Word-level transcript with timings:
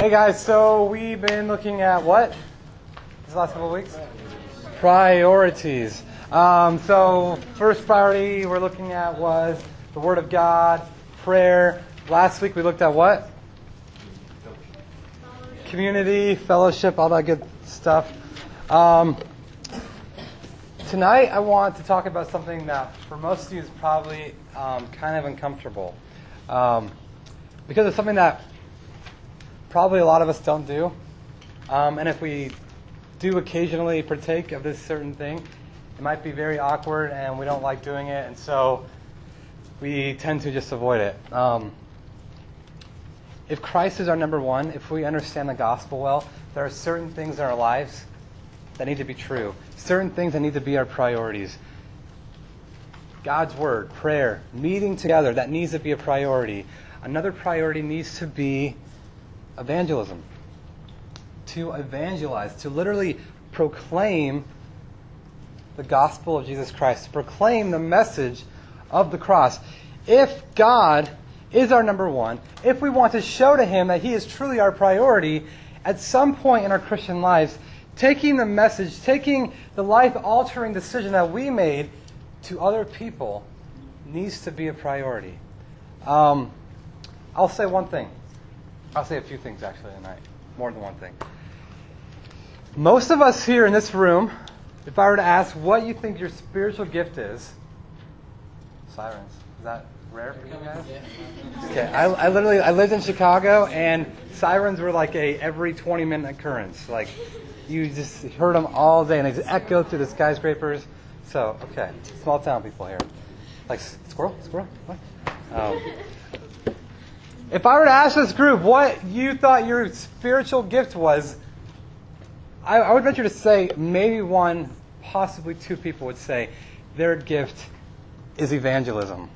Hey 0.00 0.08
guys, 0.08 0.42
so 0.42 0.86
we've 0.86 1.20
been 1.20 1.46
looking 1.46 1.82
at 1.82 2.02
what? 2.02 2.34
These 3.26 3.34
last 3.34 3.52
couple 3.52 3.66
of 3.66 3.74
weeks? 3.74 3.98
Priorities. 4.78 6.02
Um, 6.32 6.78
so, 6.78 7.38
first 7.56 7.84
priority 7.84 8.46
we're 8.46 8.60
looking 8.60 8.92
at 8.92 9.18
was 9.18 9.62
the 9.92 10.00
Word 10.00 10.16
of 10.16 10.30
God, 10.30 10.80
prayer. 11.18 11.84
Last 12.08 12.40
week 12.40 12.56
we 12.56 12.62
looked 12.62 12.80
at 12.80 12.94
what? 12.94 13.28
Community, 15.66 16.34
fellowship, 16.34 16.98
all 16.98 17.10
that 17.10 17.26
good 17.26 17.44
stuff. 17.66 18.10
Um, 18.70 19.18
tonight 20.88 21.26
I 21.26 21.40
want 21.40 21.76
to 21.76 21.82
talk 21.82 22.06
about 22.06 22.30
something 22.30 22.64
that 22.64 22.96
for 23.00 23.18
most 23.18 23.48
of 23.48 23.52
you 23.52 23.60
is 23.60 23.68
probably 23.80 24.34
um, 24.56 24.86
kind 24.92 25.18
of 25.18 25.26
uncomfortable. 25.26 25.94
Um, 26.48 26.90
because 27.68 27.86
it's 27.86 27.96
something 27.96 28.16
that 28.16 28.40
probably 29.70 30.00
a 30.00 30.04
lot 30.04 30.20
of 30.20 30.28
us 30.28 30.40
don't 30.40 30.66
do. 30.66 30.92
Um, 31.68 31.98
and 31.98 32.08
if 32.08 32.20
we 32.20 32.50
do 33.20 33.38
occasionally 33.38 34.02
partake 34.02 34.50
of 34.52 34.62
this 34.64 34.78
certain 34.78 35.14
thing, 35.14 35.38
it 35.96 36.02
might 36.02 36.24
be 36.24 36.32
very 36.32 36.58
awkward 36.58 37.12
and 37.12 37.38
we 37.38 37.44
don't 37.44 37.62
like 37.62 37.82
doing 37.82 38.08
it, 38.08 38.26
and 38.26 38.36
so 38.36 38.84
we 39.80 40.14
tend 40.14 40.40
to 40.42 40.50
just 40.50 40.72
avoid 40.72 41.00
it. 41.00 41.32
Um, 41.32 41.72
if 43.48 43.62
Christ 43.62 44.00
is 44.00 44.08
our 44.08 44.16
number 44.16 44.40
one, 44.40 44.68
if 44.70 44.90
we 44.90 45.04
understand 45.04 45.48
the 45.48 45.54
gospel 45.54 46.00
well, 46.00 46.26
there 46.54 46.64
are 46.64 46.70
certain 46.70 47.10
things 47.10 47.38
in 47.38 47.44
our 47.44 47.54
lives 47.54 48.04
that 48.78 48.86
need 48.86 48.98
to 48.98 49.04
be 49.04 49.14
true, 49.14 49.54
certain 49.76 50.10
things 50.10 50.32
that 50.32 50.40
need 50.40 50.54
to 50.54 50.60
be 50.60 50.76
our 50.76 50.86
priorities. 50.86 51.56
God's 53.22 53.54
word, 53.54 53.92
prayer, 53.94 54.42
meeting 54.52 54.96
together, 54.96 55.34
that 55.34 55.50
needs 55.50 55.72
to 55.72 55.78
be 55.78 55.90
a 55.90 55.96
priority. 55.96 56.64
Another 57.02 57.32
priority 57.32 57.82
needs 57.82 58.18
to 58.18 58.26
be 58.26 58.74
evangelism. 59.60 60.22
To 61.48 61.72
evangelize, 61.72 62.56
to 62.62 62.70
literally 62.70 63.18
proclaim 63.52 64.44
the 65.76 65.82
gospel 65.82 66.38
of 66.38 66.46
Jesus 66.46 66.70
Christ, 66.70 67.04
to 67.04 67.10
proclaim 67.10 67.70
the 67.70 67.78
message 67.78 68.44
of 68.90 69.10
the 69.10 69.18
cross. 69.18 69.58
If 70.06 70.42
God 70.54 71.10
is 71.52 71.72
our 71.72 71.82
number 71.82 72.08
one, 72.08 72.40
if 72.64 72.80
we 72.80 72.90
want 72.90 73.12
to 73.12 73.22
show 73.22 73.56
to 73.56 73.64
Him 73.64 73.88
that 73.88 74.02
He 74.02 74.14
is 74.14 74.26
truly 74.26 74.60
our 74.60 74.72
priority, 74.72 75.44
at 75.84 76.00
some 76.00 76.36
point 76.36 76.64
in 76.64 76.72
our 76.72 76.78
Christian 76.78 77.20
lives, 77.20 77.56
taking 77.96 78.36
the 78.36 78.46
message, 78.46 79.00
taking 79.02 79.52
the 79.74 79.84
life 79.84 80.16
altering 80.22 80.72
decision 80.72 81.12
that 81.12 81.30
we 81.30 81.50
made 81.50 81.90
to 82.44 82.60
other 82.60 82.84
people 82.84 83.44
needs 84.06 84.42
to 84.42 84.50
be 84.50 84.68
a 84.68 84.74
priority. 84.74 85.38
Um, 86.06 86.50
I'll 87.34 87.48
say 87.48 87.66
one 87.66 87.88
thing. 87.88 88.10
I'll 88.94 89.04
say 89.04 89.18
a 89.18 89.22
few 89.22 89.38
things 89.38 89.62
actually 89.62 89.94
tonight. 89.94 90.18
More 90.58 90.72
than 90.72 90.80
one 90.80 90.94
thing. 90.96 91.14
Most 92.76 93.10
of 93.10 93.20
us 93.20 93.44
here 93.44 93.66
in 93.66 93.72
this 93.72 93.94
room, 93.94 94.30
if 94.86 94.98
I 94.98 95.08
were 95.08 95.16
to 95.16 95.22
ask 95.22 95.54
what 95.54 95.86
you 95.86 95.94
think 95.94 96.18
your 96.18 96.28
spiritual 96.28 96.86
gift 96.86 97.18
is, 97.18 97.52
sirens. 98.94 99.32
Is 99.58 99.64
that 99.64 99.86
rare 100.12 100.32
for 100.34 100.46
you 100.46 100.54
guys? 100.54 100.84
Okay, 101.70 101.86
I, 101.86 102.04
I 102.04 102.28
literally 102.28 102.58
I 102.58 102.72
lived 102.72 102.92
in 102.92 103.00
Chicago 103.00 103.66
and 103.66 104.10
sirens 104.32 104.80
were 104.80 104.90
like 104.92 105.14
a 105.14 105.38
every 105.38 105.72
20 105.72 106.04
minute 106.04 106.28
occurrence. 106.28 106.88
Like 106.88 107.08
you 107.68 107.88
just 107.88 108.24
heard 108.24 108.56
them 108.56 108.66
all 108.66 109.04
day 109.04 109.18
and 109.18 109.26
they 109.26 109.32
just 109.32 109.48
echoed 109.48 109.88
through 109.88 110.00
the 110.00 110.06
skyscrapers. 110.06 110.86
So 111.26 111.56
okay, 111.70 111.92
small 112.22 112.40
town 112.40 112.62
people 112.62 112.86
here. 112.86 112.98
Like 113.68 113.80
squirrel, 113.80 114.36
squirrel. 114.42 114.66
What? 114.86 114.98
Um, 115.54 115.80
if 117.50 117.66
I 117.66 117.78
were 117.78 117.84
to 117.84 117.90
ask 117.90 118.14
this 118.14 118.32
group 118.32 118.60
what 118.62 119.04
you 119.06 119.34
thought 119.34 119.66
your 119.66 119.92
spiritual 119.92 120.62
gift 120.62 120.94
was, 120.94 121.36
I, 122.64 122.78
I, 122.78 122.92
would 122.92 123.02
venture 123.02 123.24
to 123.24 123.30
say 123.30 123.70
maybe 123.76 124.22
one, 124.22 124.70
possibly 125.02 125.54
two 125.54 125.76
people 125.76 126.06
would 126.06 126.16
say 126.16 126.50
their 126.96 127.16
gift 127.16 127.56
is 128.36 128.52
evangelism. 128.52 129.28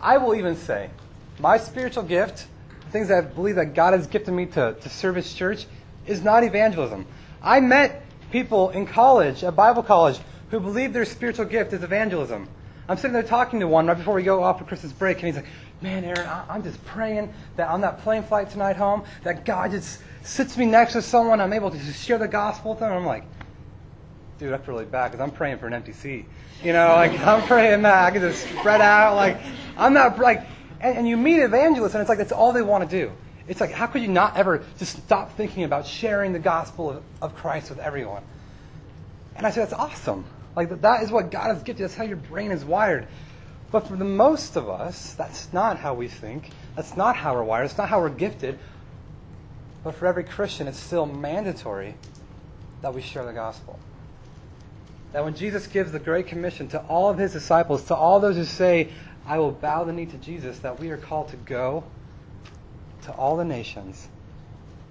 I 0.00 0.18
will 0.18 0.34
even 0.34 0.56
say 0.56 0.90
my 1.38 1.58
spiritual 1.58 2.02
gift, 2.02 2.46
the 2.86 2.90
things 2.90 3.10
I 3.10 3.20
believe 3.20 3.54
that 3.54 3.74
God 3.74 3.94
has 3.94 4.06
gifted 4.06 4.34
me 4.34 4.46
to, 4.46 4.74
to 4.80 4.88
serve 4.88 5.14
His 5.14 5.32
church, 5.32 5.66
is 6.06 6.22
not 6.24 6.42
evangelism. 6.42 7.06
I 7.40 7.60
met 7.60 8.04
people 8.32 8.70
in 8.70 8.86
college, 8.86 9.44
at 9.44 9.54
Bible 9.54 9.82
college, 9.84 10.18
who 10.50 10.58
believe 10.58 10.92
their 10.92 11.04
spiritual 11.04 11.44
gift 11.44 11.72
is 11.72 11.82
evangelism. 11.82 12.48
I'm 12.88 12.96
sitting 12.96 13.12
there 13.12 13.22
talking 13.22 13.60
to 13.60 13.68
one 13.68 13.86
right 13.86 13.96
before 13.96 14.14
we 14.14 14.24
go 14.24 14.42
off 14.42 14.58
for 14.58 14.64
Christmas 14.64 14.92
break, 14.92 15.18
and 15.18 15.26
he's 15.26 15.36
like, 15.36 15.46
Man, 15.82 16.04
Aaron, 16.04 16.28
I'm 16.48 16.62
just 16.62 16.82
praying 16.84 17.34
that 17.56 17.68
on 17.68 17.80
that 17.80 18.02
plane 18.02 18.22
flight 18.22 18.50
tonight 18.50 18.76
home, 18.76 19.02
that 19.24 19.44
God 19.44 19.72
just 19.72 20.00
sits 20.22 20.56
me 20.56 20.64
next 20.64 20.92
to 20.92 21.02
someone 21.02 21.40
I'm 21.40 21.52
able 21.52 21.72
to 21.72 21.78
just 21.78 22.04
share 22.04 22.18
the 22.18 22.28
gospel 22.28 22.70
with 22.70 22.80
them. 22.80 22.92
I'm 22.92 23.04
like, 23.04 23.24
dude, 24.38 24.52
I 24.52 24.58
feel 24.58 24.74
really 24.74 24.84
bad 24.84 25.10
because 25.10 25.20
I'm 25.20 25.32
praying 25.32 25.58
for 25.58 25.66
an 25.66 25.74
empty 25.74 25.92
seat. 25.92 26.26
You 26.62 26.72
know, 26.72 26.94
like 26.94 27.18
I'm 27.26 27.42
praying 27.48 27.82
that 27.82 28.04
I 28.04 28.10
can 28.12 28.20
just 28.20 28.46
spread 28.48 28.80
out. 28.80 29.16
Like 29.16 29.38
I'm 29.76 29.92
not 29.92 30.20
like, 30.20 30.46
and, 30.80 30.98
and 30.98 31.08
you 31.08 31.16
meet 31.16 31.40
evangelists, 31.40 31.94
and 31.94 32.00
it's 32.00 32.08
like 32.08 32.18
that's 32.18 32.32
all 32.32 32.52
they 32.52 32.62
want 32.62 32.88
to 32.88 33.04
do. 33.04 33.12
It's 33.48 33.60
like, 33.60 33.72
how 33.72 33.88
could 33.88 34.02
you 34.02 34.08
not 34.08 34.36
ever 34.36 34.64
just 34.78 34.98
stop 34.98 35.36
thinking 35.36 35.64
about 35.64 35.84
sharing 35.84 36.32
the 36.32 36.38
gospel 36.38 36.90
of, 36.90 37.02
of 37.20 37.34
Christ 37.34 37.70
with 37.70 37.80
everyone? 37.80 38.22
And 39.34 39.44
I 39.44 39.50
said, 39.50 39.62
that's 39.62 39.72
awesome. 39.72 40.24
Like 40.54 40.80
that 40.82 41.02
is 41.02 41.10
what 41.10 41.32
God 41.32 41.48
has 41.48 41.62
gifted. 41.64 41.84
That's 41.84 41.94
how 41.96 42.04
your 42.04 42.18
brain 42.18 42.52
is 42.52 42.64
wired. 42.64 43.08
But 43.72 43.88
for 43.88 43.96
the 43.96 44.04
most 44.04 44.56
of 44.56 44.68
us, 44.68 45.14
that's 45.14 45.50
not 45.52 45.78
how 45.78 45.94
we 45.94 46.06
think. 46.06 46.50
That's 46.76 46.94
not 46.94 47.16
how 47.16 47.34
we're 47.34 47.42
wired. 47.42 47.64
It's 47.64 47.78
not 47.78 47.88
how 47.88 48.00
we're 48.00 48.10
gifted. 48.10 48.58
But 49.82 49.94
for 49.94 50.06
every 50.06 50.24
Christian, 50.24 50.68
it's 50.68 50.78
still 50.78 51.06
mandatory 51.06 51.94
that 52.82 52.94
we 52.94 53.00
share 53.00 53.24
the 53.24 53.32
gospel. 53.32 53.78
That 55.12 55.24
when 55.24 55.34
Jesus 55.34 55.66
gives 55.66 55.90
the 55.90 55.98
Great 55.98 56.26
Commission 56.26 56.68
to 56.68 56.80
all 56.82 57.08
of 57.08 57.16
his 57.16 57.32
disciples, 57.32 57.84
to 57.84 57.94
all 57.94 58.20
those 58.20 58.36
who 58.36 58.44
say, 58.44 58.90
I 59.26 59.38
will 59.38 59.52
bow 59.52 59.84
the 59.84 59.92
knee 59.92 60.06
to 60.06 60.18
Jesus, 60.18 60.58
that 60.60 60.78
we 60.78 60.90
are 60.90 60.98
called 60.98 61.28
to 61.30 61.36
go 61.36 61.84
to 63.02 63.12
all 63.12 63.36
the 63.36 63.44
nations, 63.44 64.08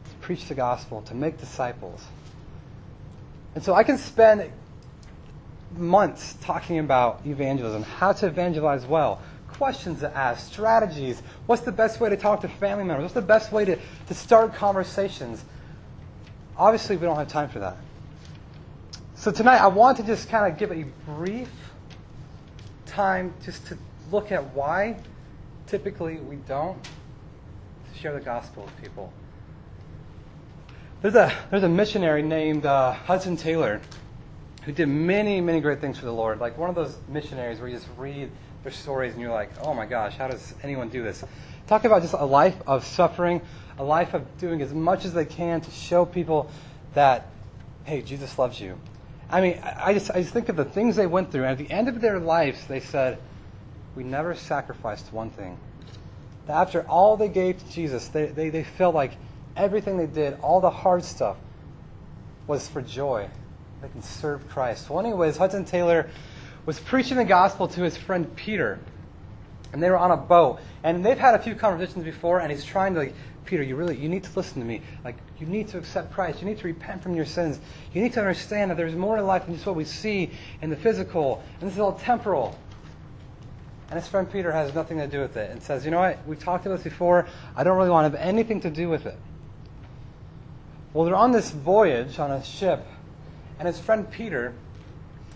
to 0.06 0.16
preach 0.22 0.48
the 0.48 0.56
gospel, 0.56 1.02
to 1.04 1.14
make 1.14 1.40
disciples. 1.40 2.04
And 3.54 3.64
so 3.64 3.76
I 3.76 3.84
can 3.84 3.98
spend 3.98 4.52
months 5.78 6.36
talking 6.42 6.80
about 6.80 7.22
evangelism, 7.26 7.84
how 7.84 8.14
to 8.14 8.28
evangelize 8.28 8.86
well, 8.86 9.22
questions 9.48 10.00
to 10.00 10.16
ask, 10.16 10.52
strategies. 10.52 11.22
What's 11.46 11.62
the 11.62 11.72
best 11.72 12.00
way 12.00 12.10
to 12.10 12.18
talk 12.18 12.42
to 12.42 12.48
family 12.48 12.84
members? 12.84 13.04
What's 13.04 13.14
the 13.14 13.22
best 13.22 13.52
way 13.52 13.66
to, 13.66 13.78
to 14.08 14.14
start 14.14 14.54
conversations? 14.56 15.44
Obviously, 16.58 16.98
we 16.98 17.06
don't 17.06 17.16
have 17.16 17.28
time 17.28 17.50
for 17.50 17.60
that. 17.60 17.78
So 19.16 19.32
tonight, 19.32 19.60
I 19.60 19.68
want 19.68 19.98
to 19.98 20.04
just 20.04 20.30
kind 20.30 20.52
of 20.52 20.58
give 20.58 20.72
a 20.72 20.86
brief 21.06 21.50
time 22.86 23.34
just 23.46 23.68
to 23.68 23.78
look 24.12 24.32
at 24.32 24.54
why 24.54 24.98
typically 25.68 26.18
we 26.18 26.38
don't 26.48 26.78
share 27.96 28.14
the 28.14 28.20
gospel 28.20 28.64
with 28.64 28.82
people. 28.82 29.14
There's 31.02 31.16
a, 31.16 31.32
there's 31.50 31.64
a 31.64 31.70
missionary 31.70 32.22
named 32.22 32.66
uh, 32.66 32.94
Hudson 32.94 33.38
Taylor 33.38 33.82
who 34.62 34.72
did 34.72 34.88
many, 34.88 35.42
many 35.42 35.60
great 35.60 35.82
things 35.82 35.98
for 35.98 36.06
the 36.06 36.14
Lord. 36.14 36.40
Like 36.40 36.58
one 36.58 36.70
of 36.70 36.76
those 36.76 36.96
missionaries 37.08 37.60
where 37.60 37.68
you 37.68 37.76
just 37.76 37.88
read 37.98 38.30
their 38.64 38.72
stories 38.72 39.14
and 39.14 39.22
you're 39.22 39.32
like, 39.32 39.50
oh 39.64 39.74
my 39.74 39.86
gosh, 39.86 40.16
how 40.16 40.28
does 40.28 40.54
anyone 40.62 40.90
do 40.90 41.04
this? 41.04 41.24
Talk 41.68 41.84
about 41.86 42.02
just 42.02 42.14
a 42.14 42.26
life 42.26 42.56
of 42.68 42.86
suffering, 42.86 43.42
a 43.78 43.84
life 43.84 44.14
of 44.14 44.38
doing 44.38 44.62
as 44.62 44.74
much 44.74 45.06
as 45.06 45.14
they 45.14 45.26
can 45.26 45.62
to 45.62 45.72
show 45.72 46.06
people 46.06 46.52
that, 46.94 47.28
hey, 47.86 48.02
Jesus 48.02 48.38
loves 48.38 48.60
you. 48.60 48.78
I 49.30 49.42
mean, 49.42 49.60
I 49.64 49.94
just, 49.94 50.12
I 50.12 50.22
just 50.22 50.34
think 50.34 50.50
of 50.50 50.58
the 50.58 50.66
things 50.66 50.96
they 50.96 51.08
went 51.08 51.32
through, 51.32 51.44
and 51.44 51.52
at 51.52 51.58
the 51.58 51.72
end 51.72 51.88
of 51.88 52.02
their 52.02 52.20
lives, 52.20 52.68
they 52.68 52.82
said, 52.82 53.18
we 53.96 54.04
never 54.04 54.36
sacrificed 54.36 55.12
one 55.14 55.30
thing. 55.30 55.58
That 56.48 56.54
after 56.54 56.82
all 56.88 57.16
they 57.16 57.30
gave 57.30 57.58
to 57.60 57.72
Jesus, 57.72 58.10
they, 58.10 58.26
they, 58.26 58.50
they 58.50 58.64
felt 58.64 58.94
like 58.94 59.14
everything 59.56 59.98
they 59.98 60.06
did, 60.06 60.38
all 60.42 60.60
the 60.60 60.70
hard 60.70 61.06
stuff, 61.06 61.38
was 62.46 62.68
for 62.68 62.82
joy 62.82 63.30
they 63.82 63.90
can 63.90 64.02
serve 64.02 64.48
Christ. 64.50 64.90
Well, 64.90 65.00
anyways, 65.00 65.38
Hudson 65.38 65.66
Taylor 65.66 66.10
was 66.66 66.80
preaching 66.80 67.18
the 67.18 67.26
gospel 67.26 67.68
to 67.70 67.82
his 67.82 67.98
friend 67.98 68.34
Peter. 68.36 68.80
And 69.74 69.82
they 69.82 69.90
were 69.90 69.98
on 69.98 70.12
a 70.12 70.18
boat. 70.18 70.60
And 70.84 71.06
they've 71.06 71.18
had 71.18 71.34
a 71.34 71.40
few 71.40 71.56
conversations 71.56 72.04
before, 72.04 72.40
and 72.40 72.52
he's 72.52 72.66
trying 72.66 72.94
to, 72.94 73.00
like, 73.00 73.16
Peter, 73.46 73.64
you 73.64 73.76
really, 73.76 73.98
you 73.98 74.10
need 74.10 74.24
to 74.24 74.30
listen 74.36 74.60
to 74.60 74.68
me. 74.68 74.82
Like, 75.04 75.16
you 75.40 75.48
need 75.48 75.68
to 75.70 75.78
accept 75.78 76.14
Christ. 76.14 76.42
You 76.42 76.48
need 76.48 76.60
to 76.60 76.68
repent 76.68 77.02
from 77.02 77.16
your 77.16 77.26
sins. 77.26 77.60
You 77.94 78.02
need 78.02 78.14
to 78.14 78.20
understand 78.20 78.70
that 78.70 78.78
there's 78.78 78.96
more 78.96 79.16
to 79.16 79.24
life 79.24 79.46
than 79.46 79.56
just 79.56 79.66
what 79.66 79.76
we 79.76 79.86
see 79.86 80.30
in 80.62 80.70
the 80.70 80.76
physical. 80.76 81.44
And 81.60 81.70
this 81.70 81.76
is 81.76 81.80
all 81.80 81.94
temporal. 81.94 82.58
And 83.90 84.00
his 84.00 84.08
friend 84.08 84.32
Peter 84.32 84.52
has 84.52 84.74
nothing 84.74 84.98
to 85.00 85.08
do 85.08 85.20
with 85.20 85.36
it 85.36 85.52
and 85.52 85.62
says, 85.62 85.84
you 85.84 85.92
know 85.92 86.00
what? 86.00 86.26
We've 86.26 86.40
talked 86.40 86.66
about 86.66 86.78
this 86.78 86.84
before. 86.84 87.28
I 87.56 87.64
don't 87.64 87.78
really 87.78 87.90
want 87.90 88.12
to 88.12 88.18
have 88.18 88.28
anything 88.28 88.62
to 88.62 88.70
do 88.70 88.88
with 88.88 89.06
it. 89.06 89.18
Well, 90.94 91.06
they're 91.06 91.16
on 91.16 91.32
this 91.32 91.52
voyage 91.52 92.20
on 92.20 92.32
a 92.32 92.44
ship 92.44 92.86
and 93.62 93.68
his 93.68 93.80
friend 93.80 94.10
Peter, 94.10 94.56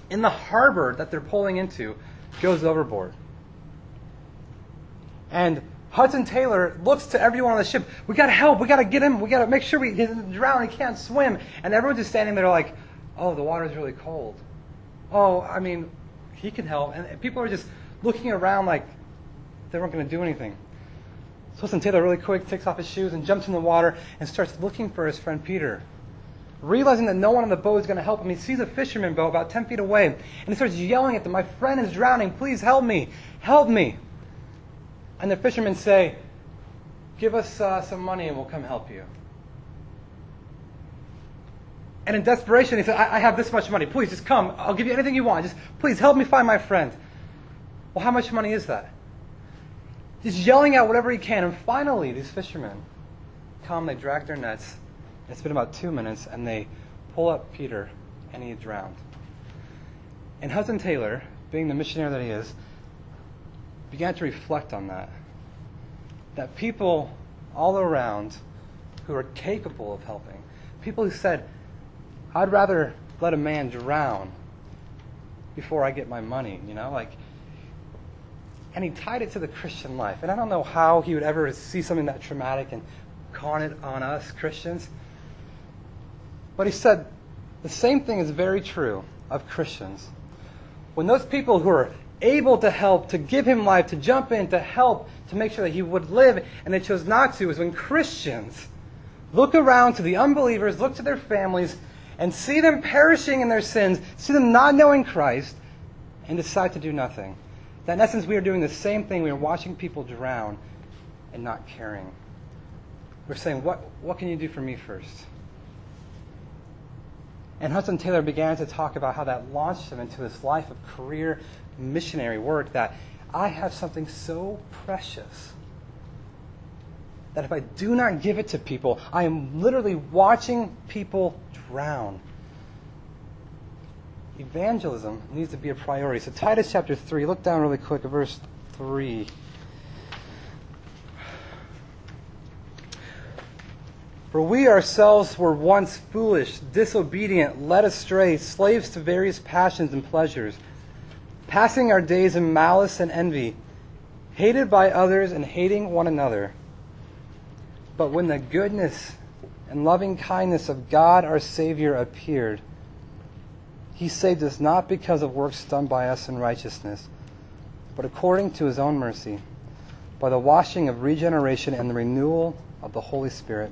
in 0.09 0.23
the 0.23 0.31
harbor 0.31 0.95
that 0.97 1.11
they're 1.11 1.21
pulling 1.21 1.57
into, 1.57 1.95
goes 2.41 2.63
overboard. 2.63 3.13
And 5.29 5.61
Hudson 5.91 6.25
Taylor 6.25 6.75
looks 6.83 7.05
to 7.07 7.21
everyone 7.21 7.51
on 7.51 7.59
the 7.59 7.63
ship. 7.63 7.87
We 8.07 8.15
got 8.15 8.25
to 8.25 8.31
help. 8.31 8.59
We 8.59 8.67
got 8.67 8.77
to 8.77 8.83
get 8.83 9.03
him. 9.03 9.21
We 9.21 9.29
got 9.29 9.41
to 9.41 9.47
make 9.47 9.61
sure 9.61 9.79
we 9.79 9.91
he 9.91 9.97
doesn't 9.97 10.31
drown. 10.31 10.67
He 10.67 10.75
can't 10.75 10.97
swim. 10.97 11.37
And 11.61 11.75
everyone's 11.75 11.99
just 11.99 12.09
standing 12.09 12.33
there 12.33 12.49
like, 12.49 12.75
oh, 13.15 13.35
the 13.35 13.43
water's 13.43 13.75
really 13.75 13.91
cold. 13.91 14.33
Oh, 15.11 15.41
I 15.41 15.59
mean, 15.59 15.91
he 16.33 16.49
can 16.49 16.65
help. 16.65 16.95
And 16.95 17.21
people 17.21 17.43
are 17.43 17.47
just 17.47 17.67
looking 18.01 18.31
around 18.31 18.65
like 18.65 18.87
they 19.69 19.77
weren't 19.77 19.93
going 19.93 20.03
to 20.03 20.09
do 20.09 20.23
anything. 20.23 20.57
So 21.57 21.61
Hudson 21.61 21.79
Taylor 21.79 22.01
really 22.01 22.17
quick 22.17 22.47
takes 22.47 22.65
off 22.65 22.77
his 22.77 22.87
shoes 22.87 23.13
and 23.13 23.23
jumps 23.23 23.45
in 23.45 23.53
the 23.53 23.59
water 23.59 23.95
and 24.19 24.27
starts 24.27 24.59
looking 24.59 24.89
for 24.89 25.05
his 25.05 25.19
friend 25.19 25.43
Peter. 25.43 25.83
Realizing 26.61 27.05
that 27.07 27.15
no 27.15 27.31
one 27.31 27.43
on 27.43 27.49
the 27.49 27.55
boat 27.55 27.77
is 27.77 27.87
going 27.87 27.97
to 27.97 28.03
help 28.03 28.21
him, 28.21 28.29
he 28.29 28.35
sees 28.35 28.59
a 28.59 28.65
fisherman 28.65 29.13
boat 29.13 29.27
about 29.27 29.49
10 29.49 29.65
feet 29.65 29.79
away 29.79 30.07
and 30.07 30.17
he 30.47 30.55
starts 30.55 30.75
yelling 30.75 31.15
at 31.15 31.23
them, 31.23 31.33
My 31.33 31.43
friend 31.43 31.79
is 31.79 31.91
drowning. 31.93 32.31
Please 32.31 32.61
help 32.61 32.83
me. 32.83 33.09
Help 33.39 33.69
me. 33.69 33.97
And 35.19 35.29
the 35.29 35.37
fishermen 35.37 35.75
say, 35.75 36.15
Give 37.17 37.35
us 37.35 37.61
uh, 37.61 37.81
some 37.81 38.01
money 38.01 38.27
and 38.27 38.35
we'll 38.35 38.45
come 38.45 38.63
help 38.63 38.89
you. 38.89 39.03
And 42.05 42.15
in 42.15 42.23
desperation, 42.23 42.77
he 42.77 42.83
said, 42.83 42.97
I-, 42.97 43.15
I 43.15 43.19
have 43.19 43.37
this 43.37 43.51
much 43.51 43.69
money. 43.69 43.85
Please, 43.85 44.09
just 44.09 44.25
come. 44.25 44.53
I'll 44.57 44.73
give 44.73 44.87
you 44.87 44.93
anything 44.93 45.15
you 45.15 45.23
want. 45.23 45.45
Just 45.45 45.55
please 45.79 45.99
help 45.99 46.17
me 46.17 46.25
find 46.25 46.45
my 46.45 46.57
friend. 46.57 46.91
Well, 47.93 48.03
how 48.03 48.11
much 48.11 48.31
money 48.31 48.51
is 48.51 48.65
that? 48.67 48.93
Just 50.23 50.37
yelling 50.39 50.75
out 50.75 50.87
whatever 50.87 51.09
he 51.11 51.17
can. 51.17 51.43
And 51.43 51.57
finally, 51.57 52.11
these 52.11 52.29
fishermen 52.29 52.83
come, 53.63 53.85
they 53.85 53.95
drag 53.95 54.27
their 54.27 54.35
nets. 54.35 54.75
It's 55.29 55.41
been 55.41 55.51
about 55.51 55.73
two 55.73 55.91
minutes, 55.91 56.27
and 56.27 56.45
they 56.45 56.67
pull 57.13 57.29
up 57.29 57.51
Peter, 57.53 57.89
and 58.33 58.43
he 58.43 58.53
drowned. 58.53 58.95
And 60.41 60.51
Hudson 60.51 60.77
Taylor, 60.77 61.23
being 61.51 61.67
the 61.67 61.73
missionary 61.73 62.11
that 62.11 62.21
he 62.21 62.29
is, 62.29 62.53
began 63.91 64.13
to 64.15 64.23
reflect 64.23 64.73
on 64.73 64.87
that. 64.87 65.09
That 66.35 66.55
people 66.55 67.15
all 67.55 67.77
around 67.77 68.35
who 69.07 69.15
are 69.15 69.23
capable 69.23 69.93
of 69.93 70.03
helping, 70.03 70.43
people 70.81 71.03
who 71.03 71.11
said, 71.11 71.47
I'd 72.33 72.51
rather 72.51 72.93
let 73.21 73.33
a 73.33 73.37
man 73.37 73.69
drown 73.69 74.31
before 75.55 75.85
I 75.85 75.91
get 75.91 76.09
my 76.09 76.19
money, 76.19 76.59
you 76.67 76.73
know, 76.73 76.91
like 76.91 77.13
and 78.75 78.83
he 78.83 78.89
tied 78.89 79.21
it 79.21 79.31
to 79.31 79.39
the 79.39 79.47
Christian 79.47 79.97
life. 79.97 80.19
And 80.21 80.29
I 80.29 80.35
don't 80.35 80.49
know 80.49 80.63
how 80.63 81.01
he 81.01 81.13
would 81.13 81.23
ever 81.23 81.51
see 81.53 81.81
something 81.81 82.05
that 82.07 82.21
traumatic 82.21 82.73
and 82.73 82.83
con 83.31 83.61
it 83.61 83.75
on 83.81 84.03
us 84.03 84.31
Christians. 84.31 84.89
But 86.57 86.67
he 86.67 86.73
said 86.73 87.07
the 87.63 87.69
same 87.69 88.01
thing 88.01 88.19
is 88.19 88.29
very 88.29 88.61
true 88.61 89.03
of 89.29 89.47
Christians. 89.49 90.07
When 90.93 91.07
those 91.07 91.25
people 91.25 91.59
who 91.59 91.69
are 91.69 91.91
able 92.21 92.57
to 92.59 92.69
help, 92.69 93.09
to 93.09 93.17
give 93.17 93.45
him 93.45 93.65
life, 93.65 93.87
to 93.87 93.95
jump 93.95 94.31
in, 94.31 94.47
to 94.49 94.59
help, 94.59 95.09
to 95.29 95.35
make 95.35 95.51
sure 95.51 95.65
that 95.65 95.73
he 95.73 95.81
would 95.81 96.09
live, 96.09 96.45
and 96.63 96.73
they 96.73 96.79
chose 96.79 97.05
not 97.05 97.35
to, 97.35 97.49
is 97.49 97.59
when 97.59 97.73
Christians 97.73 98.67
look 99.33 99.55
around 99.55 99.95
to 99.95 100.01
the 100.01 100.15
unbelievers, 100.15 100.79
look 100.79 100.95
to 100.95 101.01
their 101.01 101.17
families, 101.17 101.75
and 102.17 102.33
see 102.33 102.61
them 102.61 102.81
perishing 102.81 103.41
in 103.41 103.49
their 103.49 103.61
sins, 103.61 103.99
see 104.15 104.31
them 104.31 104.51
not 104.51 104.75
knowing 104.75 105.03
Christ, 105.03 105.55
and 106.27 106.37
decide 106.37 106.73
to 106.73 106.79
do 106.79 106.93
nothing. 106.93 107.35
That 107.85 107.93
in 107.93 108.01
essence, 108.01 108.25
we 108.25 108.35
are 108.37 108.41
doing 108.41 108.61
the 108.61 108.69
same 108.69 109.05
thing. 109.05 109.21
We 109.21 109.29
are 109.29 109.35
watching 109.35 109.75
people 109.75 110.03
drown 110.03 110.57
and 111.33 111.43
not 111.43 111.67
caring. 111.67 112.09
We're 113.27 113.35
saying, 113.35 113.63
what, 113.63 113.79
what 114.01 114.17
can 114.17 114.29
you 114.29 114.37
do 114.37 114.47
for 114.47 114.61
me 114.61 114.75
first? 114.75 115.25
And 117.61 117.71
Hudson 117.71 117.97
Taylor 117.97 118.21
began 118.21 118.57
to 118.57 118.65
talk 118.65 118.95
about 118.95 119.15
how 119.15 119.23
that 119.23 119.51
launched 119.51 119.89
him 119.89 119.99
into 119.99 120.21
this 120.21 120.43
life 120.43 120.69
of 120.69 120.77
career 120.87 121.39
missionary 121.77 122.37
work 122.37 122.73
that 122.73 122.93
I 123.33 123.47
have 123.47 123.73
something 123.73 124.07
so 124.07 124.59
precious 124.85 125.53
that 127.33 127.43
if 127.43 127.51
I 127.51 127.59
do 127.59 127.95
not 127.95 128.21
give 128.21 128.39
it 128.39 128.47
to 128.49 128.57
people, 128.57 128.99
I 129.11 129.23
am 129.23 129.61
literally 129.61 129.95
watching 129.95 130.75
people 130.87 131.37
drown. 131.69 132.19
Evangelism 134.39 135.21
needs 135.31 135.51
to 135.51 135.57
be 135.57 135.69
a 135.69 135.75
priority. 135.75 136.19
So, 136.19 136.31
Titus 136.31 136.71
chapter 136.71 136.95
3, 136.95 137.25
look 137.25 137.43
down 137.43 137.61
really 137.61 137.77
quick 137.77 138.03
at 138.03 138.11
verse 138.11 138.39
3. 138.73 139.27
For 144.35 144.41
we 144.41 144.67
ourselves 144.67 145.39
were 145.39 145.53
once 145.53 145.95
foolish, 145.95 146.59
disobedient, 146.59 147.61
led 147.69 147.85
astray, 147.85 148.35
slaves 148.35 148.89
to 148.89 148.99
various 148.99 149.39
passions 149.39 149.93
and 149.93 150.03
pleasures 150.03 150.57
passing 151.47 151.89
our 151.89 152.01
days 152.01 152.35
in 152.35 152.51
malice 152.51 152.99
and 152.99 153.09
envy, 153.13 153.55
hated 154.33 154.69
by 154.69 154.91
others 154.91 155.31
and 155.31 155.45
hating 155.45 155.91
one 155.91 156.05
another. 156.05 156.51
But 157.95 158.11
when 158.11 158.27
the 158.27 158.37
goodness 158.37 159.13
and 159.69 159.85
loving 159.85 160.17
kindness 160.17 160.67
of 160.67 160.89
God 160.89 161.23
our 161.23 161.39
Savior 161.39 161.95
appeared, 161.95 162.59
he 163.93 164.09
saved 164.09 164.43
us 164.43 164.59
not 164.59 164.89
because 164.89 165.21
of 165.21 165.33
works 165.33 165.63
done 165.63 165.87
by 165.87 166.09
us 166.09 166.27
in 166.27 166.37
righteousness, 166.37 167.07
but 167.95 168.03
according 168.03 168.51
to 168.51 168.65
his 168.65 168.79
own 168.79 168.97
mercy, 168.97 169.39
by 170.19 170.29
the 170.29 170.37
washing 170.37 170.89
of 170.89 171.03
regeneration 171.03 171.73
and 171.73 171.89
the 171.89 171.93
renewal 171.93 172.57
of 172.81 172.91
the 172.91 172.99
Holy 172.99 173.29
Spirit, 173.29 173.71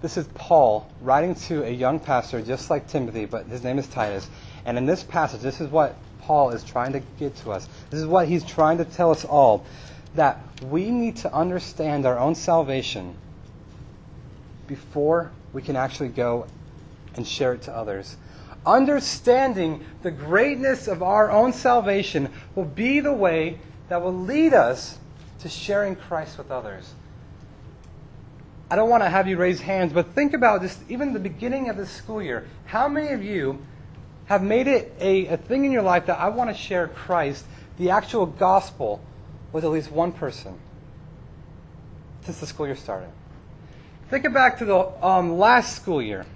This 0.00 0.16
is 0.16 0.28
Paul 0.34 0.88
writing 1.02 1.34
to 1.34 1.64
a 1.64 1.70
young 1.70 1.98
pastor 1.98 2.40
just 2.40 2.70
like 2.70 2.86
Timothy, 2.86 3.24
but 3.24 3.46
his 3.46 3.64
name 3.64 3.78
is 3.78 3.88
Titus. 3.88 4.28
And 4.64 4.78
in 4.78 4.86
this 4.86 5.02
passage, 5.02 5.40
this 5.40 5.60
is 5.60 5.70
what 5.70 5.96
Paul 6.20 6.50
is 6.50 6.62
trying 6.62 6.92
to 6.92 7.00
get 7.18 7.34
to 7.38 7.50
us. 7.50 7.68
This 7.90 8.00
is 8.00 8.06
what 8.06 8.28
he's 8.28 8.44
trying 8.44 8.78
to 8.78 8.84
tell 8.84 9.10
us 9.10 9.24
all 9.24 9.64
that 10.14 10.38
we 10.62 10.90
need 10.90 11.16
to 11.16 11.32
understand 11.34 12.06
our 12.06 12.18
own 12.18 12.34
salvation 12.34 13.16
before 14.68 15.32
we 15.52 15.62
can 15.62 15.74
actually 15.74 16.10
go 16.10 16.46
and 17.16 17.26
share 17.26 17.54
it 17.54 17.62
to 17.62 17.74
others. 17.74 18.16
Understanding 18.64 19.84
the 20.02 20.10
greatness 20.10 20.86
of 20.86 21.02
our 21.02 21.30
own 21.30 21.52
salvation 21.52 22.28
will 22.54 22.64
be 22.64 23.00
the 23.00 23.12
way 23.12 23.58
that 23.88 24.02
will 24.02 24.16
lead 24.16 24.54
us 24.54 24.98
to 25.40 25.48
sharing 25.48 25.96
Christ 25.96 26.38
with 26.38 26.50
others. 26.50 26.94
I 28.70 28.76
don't 28.76 28.90
want 28.90 29.02
to 29.02 29.08
have 29.08 29.26
you 29.26 29.36
raise 29.36 29.60
hands, 29.60 29.92
but 29.92 30.14
think 30.14 30.34
about 30.34 30.62
just 30.62 30.78
even 30.88 31.12
the 31.12 31.20
beginning 31.20 31.68
of 31.68 31.76
the 31.76 31.86
school 31.86 32.22
year. 32.22 32.46
How 32.66 32.88
many 32.88 33.08
of 33.12 33.22
you 33.22 33.64
have 34.26 34.42
made 34.42 34.66
it 34.66 34.94
a, 35.00 35.26
a 35.28 35.36
thing 35.38 35.64
in 35.64 35.72
your 35.72 35.82
life 35.82 36.06
that 36.06 36.18
I 36.18 36.28
want 36.28 36.50
to 36.50 36.54
share 36.54 36.88
Christ, 36.88 37.46
the 37.78 37.90
actual 37.90 38.26
gospel, 38.26 39.00
with 39.52 39.64
at 39.64 39.70
least 39.70 39.90
one 39.90 40.12
person 40.12 40.58
since 42.22 42.40
the 42.40 42.46
school 42.46 42.66
year 42.66 42.76
started. 42.76 43.08
Think 44.10 44.30
back 44.34 44.58
to 44.58 44.66
the 44.66 45.06
um, 45.06 45.38
last 45.38 45.76
school 45.76 46.02
year. 46.02 46.26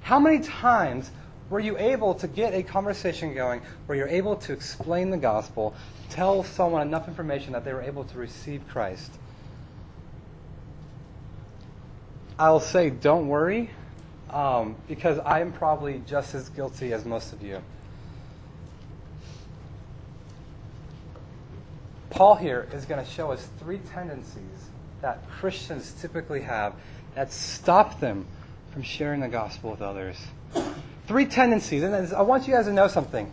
How 0.00 0.18
many 0.18 0.40
times 0.40 1.10
were 1.48 1.60
you 1.60 1.78
able 1.78 2.14
to 2.14 2.26
get 2.26 2.52
a 2.52 2.64
conversation 2.64 3.32
going 3.34 3.62
where 3.86 3.96
you're 3.96 4.08
able 4.08 4.34
to 4.36 4.52
explain 4.52 5.10
the 5.10 5.16
gospel, 5.16 5.74
tell 6.10 6.42
someone 6.42 6.82
enough 6.82 7.06
information 7.06 7.52
that 7.52 7.64
they 7.64 7.72
were 7.72 7.82
able 7.82 8.02
to 8.04 8.18
receive 8.18 8.66
Christ? 8.68 9.12
I'll 12.38 12.60
say, 12.60 12.90
don't 12.90 13.28
worry 13.28 13.70
um, 14.30 14.76
because 14.88 15.18
I 15.18 15.40
am 15.40 15.52
probably 15.52 16.02
just 16.06 16.34
as 16.34 16.48
guilty 16.50 16.92
as 16.92 17.04
most 17.04 17.32
of 17.32 17.42
you. 17.42 17.62
Paul 22.10 22.34
here 22.34 22.68
is 22.72 22.84
going 22.84 23.04
to 23.04 23.10
show 23.10 23.30
us 23.30 23.46
three 23.58 23.78
tendencies 23.92 24.70
that 25.02 25.28
Christians 25.30 25.94
typically 26.00 26.42
have 26.42 26.74
that 27.14 27.32
stop 27.32 28.00
them 28.00 28.26
from 28.72 28.82
sharing 28.82 29.20
the 29.20 29.28
gospel 29.28 29.70
with 29.70 29.82
others. 29.82 30.16
Three 31.06 31.26
tendencies. 31.26 31.82
And 31.82 31.94
I 32.14 32.22
want 32.22 32.46
you 32.46 32.54
guys 32.54 32.66
to 32.66 32.72
know 32.72 32.88
something. 32.88 33.32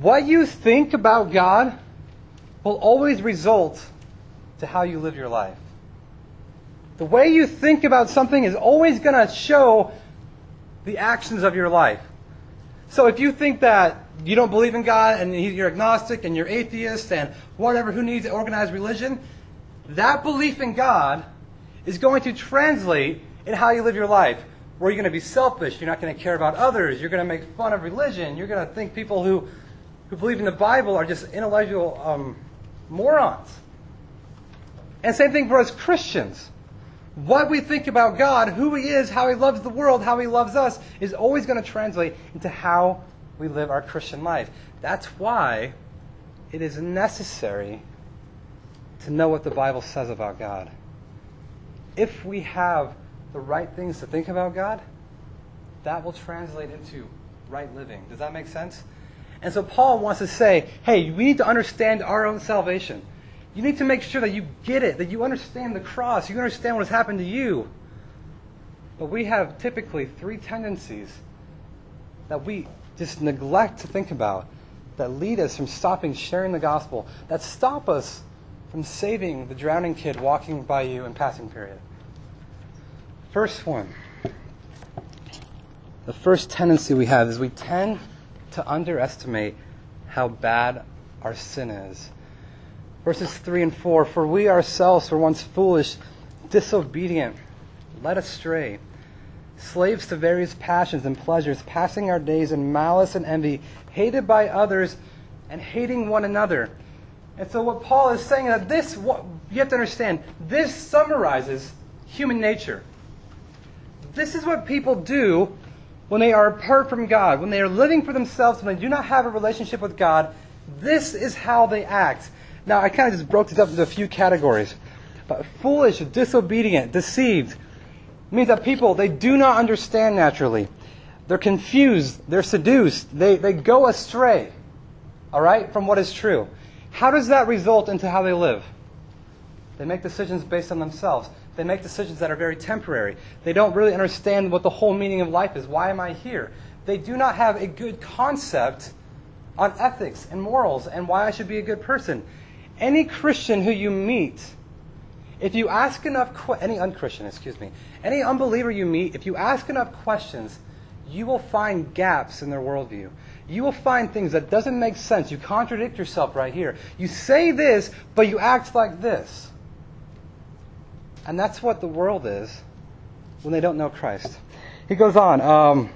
What 0.00 0.26
you 0.26 0.44
think 0.44 0.92
about 0.92 1.32
God 1.32 1.78
will 2.64 2.76
always 2.76 3.22
result 3.22 3.82
to 4.58 4.66
how 4.66 4.82
you 4.82 4.98
live 4.98 5.16
your 5.16 5.28
life. 5.28 5.56
The 6.98 7.04
way 7.04 7.28
you 7.28 7.46
think 7.46 7.84
about 7.84 8.08
something 8.10 8.44
is 8.44 8.54
always 8.54 9.00
going 9.00 9.14
to 9.14 9.32
show 9.32 9.92
the 10.84 10.98
actions 10.98 11.42
of 11.42 11.54
your 11.54 11.68
life. 11.68 12.00
So 12.88 13.06
if 13.06 13.18
you 13.18 13.32
think 13.32 13.60
that 13.60 14.06
you 14.24 14.36
don't 14.36 14.50
believe 14.50 14.74
in 14.74 14.82
God 14.82 15.20
and 15.20 15.34
you're 15.34 15.66
agnostic 15.66 16.24
and 16.24 16.36
you're 16.36 16.46
atheist 16.46 17.12
and 17.12 17.34
whatever, 17.56 17.92
who 17.92 18.02
needs 18.02 18.26
organized 18.26 18.72
religion? 18.72 19.20
that 19.90 20.22
belief 20.22 20.60
in 20.60 20.74
God 20.74 21.24
is 21.84 21.98
going 21.98 22.22
to 22.22 22.32
translate 22.32 23.20
in 23.44 23.54
how 23.54 23.70
you 23.70 23.82
live 23.82 23.94
your 23.94 24.08
life. 24.08 24.42
Where 24.78 24.90
you're 24.90 24.96
going 24.96 25.04
to 25.04 25.10
be 25.10 25.20
selfish, 25.20 25.80
you're 25.80 25.88
not 25.88 26.00
going 26.00 26.14
to 26.14 26.20
care 26.20 26.34
about 26.34 26.54
others, 26.56 27.00
you're 27.00 27.08
going 27.08 27.26
to 27.26 27.28
make 27.28 27.44
fun 27.56 27.72
of 27.72 27.82
religion, 27.82 28.36
you're 28.36 28.46
going 28.46 28.66
to 28.66 28.74
think 28.74 28.94
people 28.94 29.24
who, 29.24 29.48
who 30.10 30.16
believe 30.16 30.38
in 30.38 30.44
the 30.44 30.52
Bible 30.52 30.96
are 30.96 31.06
just 31.06 31.32
intellectual 31.32 31.98
um, 32.04 32.36
morons. 32.90 33.48
And 35.02 35.16
same 35.16 35.32
thing 35.32 35.48
for 35.48 35.58
us 35.60 35.70
Christians. 35.70 36.50
What 37.16 37.48
we 37.48 37.60
think 37.60 37.86
about 37.86 38.18
God, 38.18 38.50
who 38.50 38.74
He 38.74 38.88
is, 38.88 39.08
how 39.08 39.28
He 39.28 39.34
loves 39.34 39.62
the 39.62 39.70
world, 39.70 40.02
how 40.02 40.18
He 40.18 40.26
loves 40.26 40.54
us, 40.54 40.78
is 41.00 41.14
always 41.14 41.46
going 41.46 41.60
to 41.60 41.68
translate 41.68 42.14
into 42.34 42.48
how 42.48 43.02
we 43.38 43.48
live 43.48 43.70
our 43.70 43.82
Christian 43.82 44.22
life. 44.22 44.50
That's 44.82 45.06
why 45.18 45.72
it 46.52 46.60
is 46.60 46.76
necessary 46.76 47.82
to 49.00 49.10
know 49.10 49.28
what 49.28 49.44
the 49.44 49.50
Bible 49.50 49.80
says 49.80 50.10
about 50.10 50.38
God. 50.38 50.70
If 51.96 52.24
we 52.24 52.40
have 52.42 52.94
the 53.32 53.40
right 53.40 53.68
things 53.70 54.00
to 54.00 54.06
think 54.06 54.28
about 54.28 54.54
God, 54.54 54.82
that 55.84 56.04
will 56.04 56.12
translate 56.12 56.70
into 56.70 57.06
right 57.48 57.74
living. 57.74 58.04
Does 58.10 58.18
that 58.18 58.34
make 58.34 58.46
sense? 58.46 58.82
And 59.40 59.54
so 59.54 59.62
Paul 59.62 60.00
wants 60.00 60.18
to 60.18 60.26
say, 60.26 60.68
hey, 60.82 61.10
we 61.10 61.24
need 61.24 61.38
to 61.38 61.46
understand 61.46 62.02
our 62.02 62.26
own 62.26 62.40
salvation. 62.40 63.02
You 63.56 63.62
need 63.62 63.78
to 63.78 63.84
make 63.84 64.02
sure 64.02 64.20
that 64.20 64.32
you 64.32 64.46
get 64.64 64.82
it, 64.82 64.98
that 64.98 65.08
you 65.08 65.24
understand 65.24 65.74
the 65.74 65.80
cross, 65.80 66.28
you 66.28 66.36
understand 66.36 66.76
what 66.76 66.82
has 66.82 66.90
happened 66.90 67.20
to 67.20 67.24
you. 67.24 67.66
But 68.98 69.06
we 69.06 69.24
have 69.24 69.56
typically 69.56 70.04
three 70.04 70.36
tendencies 70.36 71.10
that 72.28 72.44
we 72.44 72.68
just 72.98 73.22
neglect 73.22 73.80
to 73.80 73.86
think 73.86 74.10
about 74.10 74.46
that 74.98 75.08
lead 75.08 75.40
us 75.40 75.56
from 75.56 75.66
stopping 75.66 76.12
sharing 76.12 76.52
the 76.52 76.58
gospel, 76.58 77.06
that 77.28 77.40
stop 77.40 77.88
us 77.88 78.20
from 78.70 78.82
saving 78.82 79.48
the 79.48 79.54
drowning 79.54 79.94
kid 79.94 80.20
walking 80.20 80.62
by 80.62 80.82
you 80.82 81.06
in 81.06 81.14
passing 81.14 81.48
period. 81.48 81.78
First 83.32 83.66
one. 83.66 83.88
The 86.04 86.12
first 86.12 86.50
tendency 86.50 86.92
we 86.92 87.06
have 87.06 87.28
is 87.28 87.38
we 87.38 87.48
tend 87.48 88.00
to 88.52 88.70
underestimate 88.70 89.54
how 90.08 90.28
bad 90.28 90.82
our 91.22 91.34
sin 91.34 91.70
is. 91.70 92.10
Verses 93.06 93.38
3 93.38 93.62
and 93.62 93.76
4 93.76 94.04
For 94.04 94.26
we 94.26 94.48
ourselves 94.48 95.12
were 95.12 95.18
once 95.18 95.40
foolish, 95.40 95.96
disobedient, 96.50 97.36
led 98.02 98.18
astray, 98.18 98.80
slaves 99.56 100.08
to 100.08 100.16
various 100.16 100.56
passions 100.58 101.06
and 101.06 101.16
pleasures, 101.16 101.62
passing 101.62 102.10
our 102.10 102.18
days 102.18 102.50
in 102.50 102.72
malice 102.72 103.14
and 103.14 103.24
envy, 103.24 103.60
hated 103.92 104.26
by 104.26 104.48
others, 104.48 104.96
and 105.48 105.60
hating 105.60 106.08
one 106.08 106.24
another. 106.24 106.68
And 107.38 107.48
so, 107.48 107.62
what 107.62 107.80
Paul 107.84 108.08
is 108.08 108.22
saying 108.22 108.46
is 108.46 108.58
that 108.58 108.68
this, 108.68 108.96
what, 108.96 109.24
you 109.52 109.60
have 109.60 109.68
to 109.68 109.76
understand, 109.76 110.24
this 110.40 110.74
summarizes 110.74 111.72
human 112.06 112.40
nature. 112.40 112.82
This 114.14 114.34
is 114.34 114.44
what 114.44 114.66
people 114.66 114.96
do 114.96 115.56
when 116.08 116.20
they 116.20 116.32
are 116.32 116.48
apart 116.48 116.90
from 116.90 117.06
God, 117.06 117.40
when 117.40 117.50
they 117.50 117.60
are 117.60 117.68
living 117.68 118.02
for 118.02 118.12
themselves, 118.12 118.64
when 118.64 118.74
they 118.74 118.80
do 118.80 118.88
not 118.88 119.04
have 119.04 119.26
a 119.26 119.30
relationship 119.30 119.80
with 119.80 119.96
God. 119.96 120.34
This 120.80 121.14
is 121.14 121.36
how 121.36 121.66
they 121.66 121.84
act. 121.84 122.30
Now, 122.66 122.80
I 122.80 122.88
kind 122.88 123.12
of 123.12 123.18
just 123.18 123.30
broke 123.30 123.48
this 123.48 123.58
up 123.60 123.68
into 123.68 123.82
a 123.82 123.86
few 123.86 124.08
categories. 124.08 124.74
But 125.28 125.46
foolish, 125.62 125.98
disobedient, 125.98 126.92
deceived 126.92 127.56
means 128.30 128.48
that 128.48 128.64
people, 128.64 128.94
they 128.94 129.08
do 129.08 129.36
not 129.36 129.56
understand 129.56 130.16
naturally. 130.16 130.68
They're 131.28 131.38
confused, 131.38 132.20
they're 132.28 132.42
seduced, 132.42 133.16
they, 133.16 133.36
they 133.36 133.52
go 133.52 133.86
astray, 133.88 134.52
all 135.32 135.40
right, 135.40 135.72
from 135.72 135.86
what 135.86 135.98
is 135.98 136.12
true. 136.12 136.48
How 136.90 137.10
does 137.10 137.28
that 137.28 137.48
result 137.48 137.88
into 137.88 138.08
how 138.08 138.22
they 138.22 138.32
live? 138.32 138.64
They 139.78 139.84
make 139.84 140.02
decisions 140.02 140.44
based 140.44 140.72
on 140.72 140.78
themselves. 140.78 141.28
They 141.56 141.64
make 141.64 141.82
decisions 141.82 142.18
that 142.20 142.30
are 142.30 142.36
very 142.36 142.56
temporary. 142.56 143.16
They 143.44 143.52
don't 143.52 143.74
really 143.74 143.92
understand 143.92 144.50
what 144.50 144.62
the 144.62 144.70
whole 144.70 144.94
meaning 144.94 145.20
of 145.20 145.28
life 145.28 145.56
is. 145.56 145.66
Why 145.66 145.90
am 145.90 146.00
I 146.00 146.12
here? 146.12 146.52
They 146.84 146.96
do 146.96 147.16
not 147.16 147.34
have 147.34 147.60
a 147.60 147.66
good 147.66 148.00
concept 148.00 148.92
on 149.58 149.72
ethics 149.78 150.26
and 150.30 150.40
morals 150.40 150.86
and 150.86 151.08
why 151.08 151.26
I 151.26 151.30
should 151.30 151.48
be 151.48 151.58
a 151.58 151.62
good 151.62 151.82
person. 151.82 152.22
Any 152.78 153.04
Christian 153.04 153.62
who 153.62 153.70
you 153.70 153.90
meet, 153.90 154.40
if 155.40 155.54
you 155.54 155.68
ask 155.68 156.04
enough, 156.06 156.34
que- 156.46 156.56
any 156.60 156.78
unchristian, 156.78 157.26
excuse 157.26 157.58
me, 157.60 157.70
any 158.04 158.22
unbeliever 158.22 158.70
you 158.70 158.86
meet, 158.86 159.14
if 159.14 159.26
you 159.26 159.36
ask 159.36 159.68
enough 159.68 159.92
questions, 160.02 160.58
you 161.08 161.26
will 161.26 161.38
find 161.38 161.94
gaps 161.94 162.42
in 162.42 162.50
their 162.50 162.60
worldview. 162.60 163.10
You 163.48 163.62
will 163.62 163.72
find 163.72 164.12
things 164.12 164.32
that 164.32 164.50
doesn't 164.50 164.78
make 164.78 164.96
sense. 164.96 165.30
You 165.30 165.38
contradict 165.38 165.98
yourself 165.98 166.34
right 166.34 166.52
here. 166.52 166.76
You 166.98 167.06
say 167.06 167.52
this, 167.52 167.90
but 168.14 168.28
you 168.28 168.38
act 168.38 168.74
like 168.74 169.00
this. 169.00 169.50
And 171.26 171.38
that's 171.38 171.62
what 171.62 171.80
the 171.80 171.86
world 171.86 172.26
is 172.26 172.62
when 173.42 173.52
they 173.52 173.60
don't 173.60 173.76
know 173.76 173.88
Christ. 173.88 174.38
He 174.88 174.94
goes 174.94 175.16
on. 175.16 175.40
Um, 175.40 175.90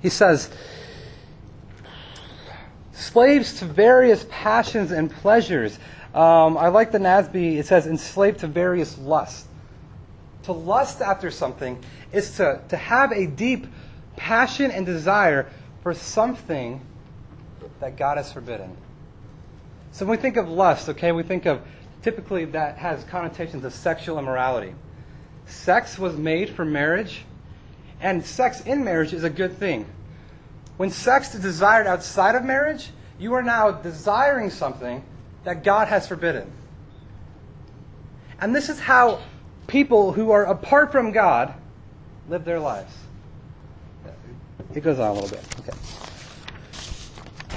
he 0.00 0.08
says, 0.08 0.50
slaves 3.02 3.58
to 3.58 3.64
various 3.64 4.26
passions 4.30 4.90
and 4.92 5.10
pleasures. 5.10 5.78
Um, 6.14 6.56
I 6.56 6.68
like 6.68 6.92
the 6.92 6.98
NASB. 6.98 7.56
It 7.58 7.66
says 7.66 7.86
enslaved 7.86 8.40
to 8.40 8.46
various 8.46 8.96
lusts. 8.98 9.48
To 10.44 10.52
lust 10.52 11.00
after 11.00 11.30
something 11.30 11.82
is 12.12 12.36
to, 12.36 12.60
to 12.68 12.76
have 12.76 13.12
a 13.12 13.26
deep 13.26 13.66
passion 14.16 14.70
and 14.70 14.84
desire 14.84 15.48
for 15.82 15.94
something 15.94 16.80
that 17.80 17.96
God 17.96 18.16
has 18.16 18.32
forbidden. 18.32 18.76
So 19.92 20.06
when 20.06 20.16
we 20.16 20.22
think 20.22 20.36
of 20.36 20.48
lust, 20.48 20.88
okay, 20.88 21.12
we 21.12 21.22
think 21.22 21.46
of 21.46 21.60
typically 22.02 22.44
that 22.46 22.78
has 22.78 23.04
connotations 23.04 23.64
of 23.64 23.72
sexual 23.72 24.18
immorality. 24.18 24.74
Sex 25.46 25.98
was 25.98 26.16
made 26.16 26.50
for 26.50 26.64
marriage, 26.64 27.24
and 28.00 28.24
sex 28.24 28.60
in 28.62 28.84
marriage 28.84 29.12
is 29.12 29.24
a 29.24 29.30
good 29.30 29.56
thing. 29.58 29.86
When 30.76 30.90
sex 30.90 31.34
is 31.34 31.40
desired 31.40 31.86
outside 31.86 32.34
of 32.34 32.44
marriage, 32.44 32.90
you 33.18 33.34
are 33.34 33.42
now 33.42 33.70
desiring 33.70 34.50
something 34.50 35.04
that 35.44 35.64
God 35.64 35.88
has 35.88 36.08
forbidden. 36.08 36.50
And 38.40 38.54
this 38.54 38.68
is 38.68 38.80
how 38.80 39.20
people 39.66 40.12
who 40.12 40.30
are 40.32 40.44
apart 40.44 40.90
from 40.90 41.12
God 41.12 41.54
live 42.28 42.44
their 42.44 42.60
lives. 42.60 42.92
It 44.74 44.80
goes 44.80 44.98
on 44.98 45.10
a 45.10 45.12
little 45.12 45.28
bit. 45.28 45.44
Okay 45.60 45.78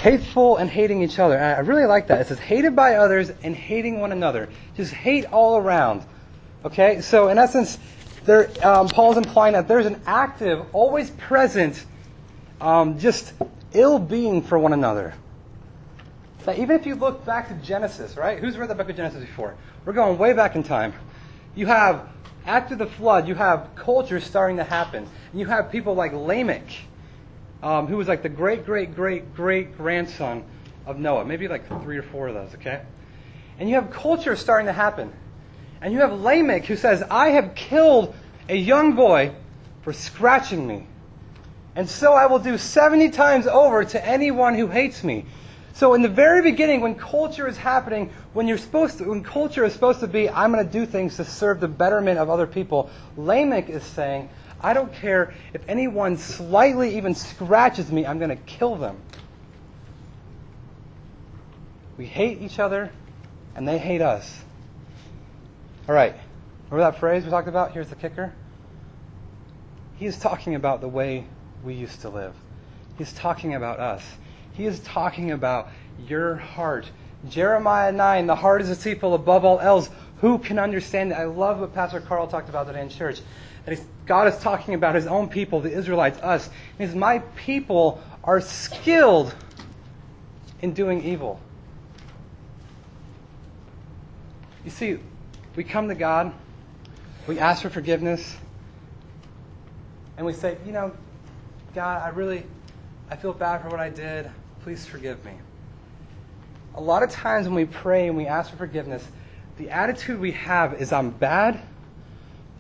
hateful 0.05 0.57
and 0.57 0.69
hating 0.69 1.01
each 1.01 1.17
other. 1.17 1.39
I 1.39 1.62
really 1.62 1.88
like 1.88 2.05
that. 2.10 2.22
It 2.22 2.27
says 2.27 2.38
hated 2.38 2.75
by 2.75 2.98
others 2.98 3.31
and 3.41 3.55
hating 3.55 4.00
one 4.00 4.12
another. 4.12 4.50
Just 4.77 4.93
hate 4.93 5.25
all 5.25 5.57
around. 5.57 6.03
Okay? 6.63 7.01
So, 7.01 7.29
in 7.29 7.39
essence, 7.39 7.79
there, 8.24 8.51
um, 8.63 8.88
Paul's 8.88 9.17
implying 9.17 9.53
that 9.53 9.67
there's 9.67 9.88
an 9.88 10.00
active, 10.05 10.63
always 10.74 11.10
present, 11.10 11.84
um, 12.65 12.98
just 12.98 13.31
ill 13.74 14.00
being 14.00 14.41
for 14.41 14.57
one 14.57 14.74
another. 14.74 15.13
That 16.45 16.57
even 16.57 16.75
if 16.75 16.86
you 16.86 16.95
look 16.95 17.24
back 17.24 17.48
to 17.50 17.53
Genesis, 17.65 18.17
right? 18.17 18.39
Who's 18.39 18.57
read 18.57 18.69
the 18.69 18.75
book 18.75 18.89
of 18.89 18.95
Genesis 18.95 19.22
before? 19.22 19.55
We're 19.86 19.93
going 19.93 20.17
way 20.17 20.34
back 20.34 20.55
in 20.55 20.63
time. 20.63 20.93
You 21.55 21.67
have, 21.67 22.10
after 22.45 22.75
the 22.75 22.88
flood, 22.88 23.27
you 23.27 23.36
have 23.36 23.69
culture 23.75 24.19
starting 24.19 24.57
to 24.57 24.63
happen. 24.63 25.07
And 25.31 25.39
you 25.39 25.45
have 25.45 25.72
people 25.72 25.93
like 25.93 26.12
Lamech 26.13 26.63
um, 27.62 27.86
who 27.88 27.98
was 27.98 28.07
like 28.07 28.24
the 28.24 28.29
great, 28.29 28.65
great, 28.65 28.95
great, 28.95 29.36
great 29.36 29.77
grandson 29.77 30.43
of 30.88 30.98
Noah. 30.98 31.24
Maybe 31.24 31.48
like 31.48 31.67
three 31.84 31.98
or 31.98 32.03
four 32.03 32.27
of 32.27 32.34
those, 32.34 32.55
okay? 32.55 32.81
And 33.60 33.69
you 33.69 33.75
have 33.75 33.91
culture 33.91 34.36
starting 34.36 34.65
to 34.65 34.74
happen. 34.74 35.13
And 35.81 35.93
you 35.93 36.00
have 36.00 36.13
Lamech 36.13 36.65
who 36.65 36.75
says, 36.75 37.03
I 37.12 37.29
have 37.29 37.53
killed 37.53 38.15
a 38.50 38.55
young 38.55 38.95
boy 38.95 39.34
for 39.84 39.93
scratching 39.93 40.65
me. 40.65 40.88
And 41.75 41.89
so 41.89 42.13
I 42.13 42.25
will 42.25 42.39
do 42.39 42.58
70 42.58 43.10
times 43.10 43.48
over 43.48 43.84
to 43.84 44.05
anyone 44.05 44.55
who 44.55 44.67
hates 44.67 45.03
me. 45.03 45.25
So 45.74 45.94
in 45.94 46.01
the 46.01 46.10
very 46.10 46.41
beginning, 46.41 46.79
when 46.79 46.96
culture 46.96 47.50
is 47.50 47.58
happening, 47.58 48.10
when 48.32 48.48
you're 48.48 48.58
supposed 48.58 49.00
to, 49.00 49.10
when 49.10 49.24
culture 49.24 49.65
is 49.65 49.74
supposed 49.74 50.00
to 50.00 50.08
be, 50.08 50.29
I'm 50.29 50.53
going 50.53 50.65
to 50.65 50.72
do 50.72 50.86
things 50.86 51.17
to 51.17 51.25
serve 51.25 51.60
the 51.60 51.67
betterment 51.67 52.17
of 52.17 52.29
other 52.29 52.48
people, 52.48 52.89
Lamech 53.17 53.70
is 53.70 53.84
saying, 53.84 54.29
I 54.62 54.74
don't 54.74 54.94
care 54.94 55.34
if 55.53 55.62
anyone 55.67 56.15
slightly 56.15 56.96
even 56.96 57.13
scratches 57.13 57.91
me, 57.91 58.05
I'm 58.05 58.20
going 58.20 58.29
to 58.29 58.41
kill 58.44 58.75
them. 58.77 58.98
We 61.98 62.05
hate 62.05 62.41
each 62.41 62.58
other, 62.58 62.89
and 63.53 63.67
they 63.67 63.77
hate 63.77 64.01
us. 64.01 64.41
All 65.89 65.96
right. 65.96 66.15
Remember 66.70 66.89
that 66.91 67.00
phrase 67.00 67.25
we 67.25 67.29
talked 67.29 67.50
about? 67.50 67.74
Here's 67.74 67.89
the 67.89 67.96
kicker. 67.96 68.34
He 69.98 70.05
is 70.05 70.17
talking 70.17 70.55
about 70.55 70.79
the 70.79 70.88
way 70.88 71.25
we 71.65 71.74
used 71.74 72.01
to 72.01 72.10
live. 72.10 72.34
He's 72.98 73.12
talking 73.13 73.55
about 73.55 73.79
us. 73.79 74.03
He 74.53 74.65
is 74.65 74.79
talking 74.79 75.31
about 75.31 75.69
your 76.07 76.36
heart. 76.36 76.89
Jeremiah 77.29 77.91
9, 77.91 78.27
the 78.27 78.36
heart 78.36 78.62
is 78.62 78.69
deceitful 78.69 79.15
above 79.15 79.43
all 79.43 79.60
else. 79.60 79.89
Who 80.22 80.38
can 80.38 80.60
understand 80.60 81.12
it? 81.12 81.15
I 81.15 81.25
love 81.25 81.60
what 81.60 81.74
Pastor 81.74 82.00
Carl 82.00 82.27
talked 82.27 82.48
about 82.48 82.67
today 82.67 82.81
in 82.81 82.89
church. 82.89 83.19
That 83.65 83.79
God 84.05 84.27
is 84.27 84.38
talking 84.39 84.75
about 84.75 84.95
his 84.95 85.07
own 85.07 85.27
people, 85.27 85.60
the 85.60 85.72
Israelites, 85.72 86.19
us. 86.19 86.50
Says, 86.77 86.95
My 86.95 87.19
people 87.36 88.01
are 88.24 88.39
skilled 88.39 89.34
in 90.62 90.74
doing 90.74 91.03
evil. 91.03 91.39
You 94.63 94.72
see, 94.72 95.00
we 95.55 95.63
come 95.63 95.89
to 95.89 95.95
God, 95.95 96.34
we 97.27 97.39
ask 97.39 97.62
for 97.62 97.69
forgiveness, 97.69 98.36
and 100.17 100.25
we 100.25 100.34
say, 100.34 100.57
you 100.65 100.72
know, 100.72 100.91
God, 101.75 102.01
I 102.01 102.08
really, 102.15 102.46
I 103.12 103.17
feel 103.17 103.34
bad 103.34 103.62
for 103.62 103.67
what 103.67 103.82
I 103.82 103.89
did. 103.89 104.32
Please 104.63 104.86
forgive 104.86 105.24
me. 105.25 105.34
A 106.75 106.79
lot 106.82 107.03
of 107.03 107.12
times 107.12 107.48
when 107.48 107.55
we 107.55 107.65
pray 107.65 108.08
and 108.08 108.15
we 108.15 108.27
ask 108.27 108.50
for 108.50 108.55
forgiveness, 108.55 109.05
the 109.58 109.70
attitude 109.70 110.22
we 110.22 110.32
have 110.32 110.82
is 110.82 110.94
I'm 110.94 111.10
bad, 111.10 111.60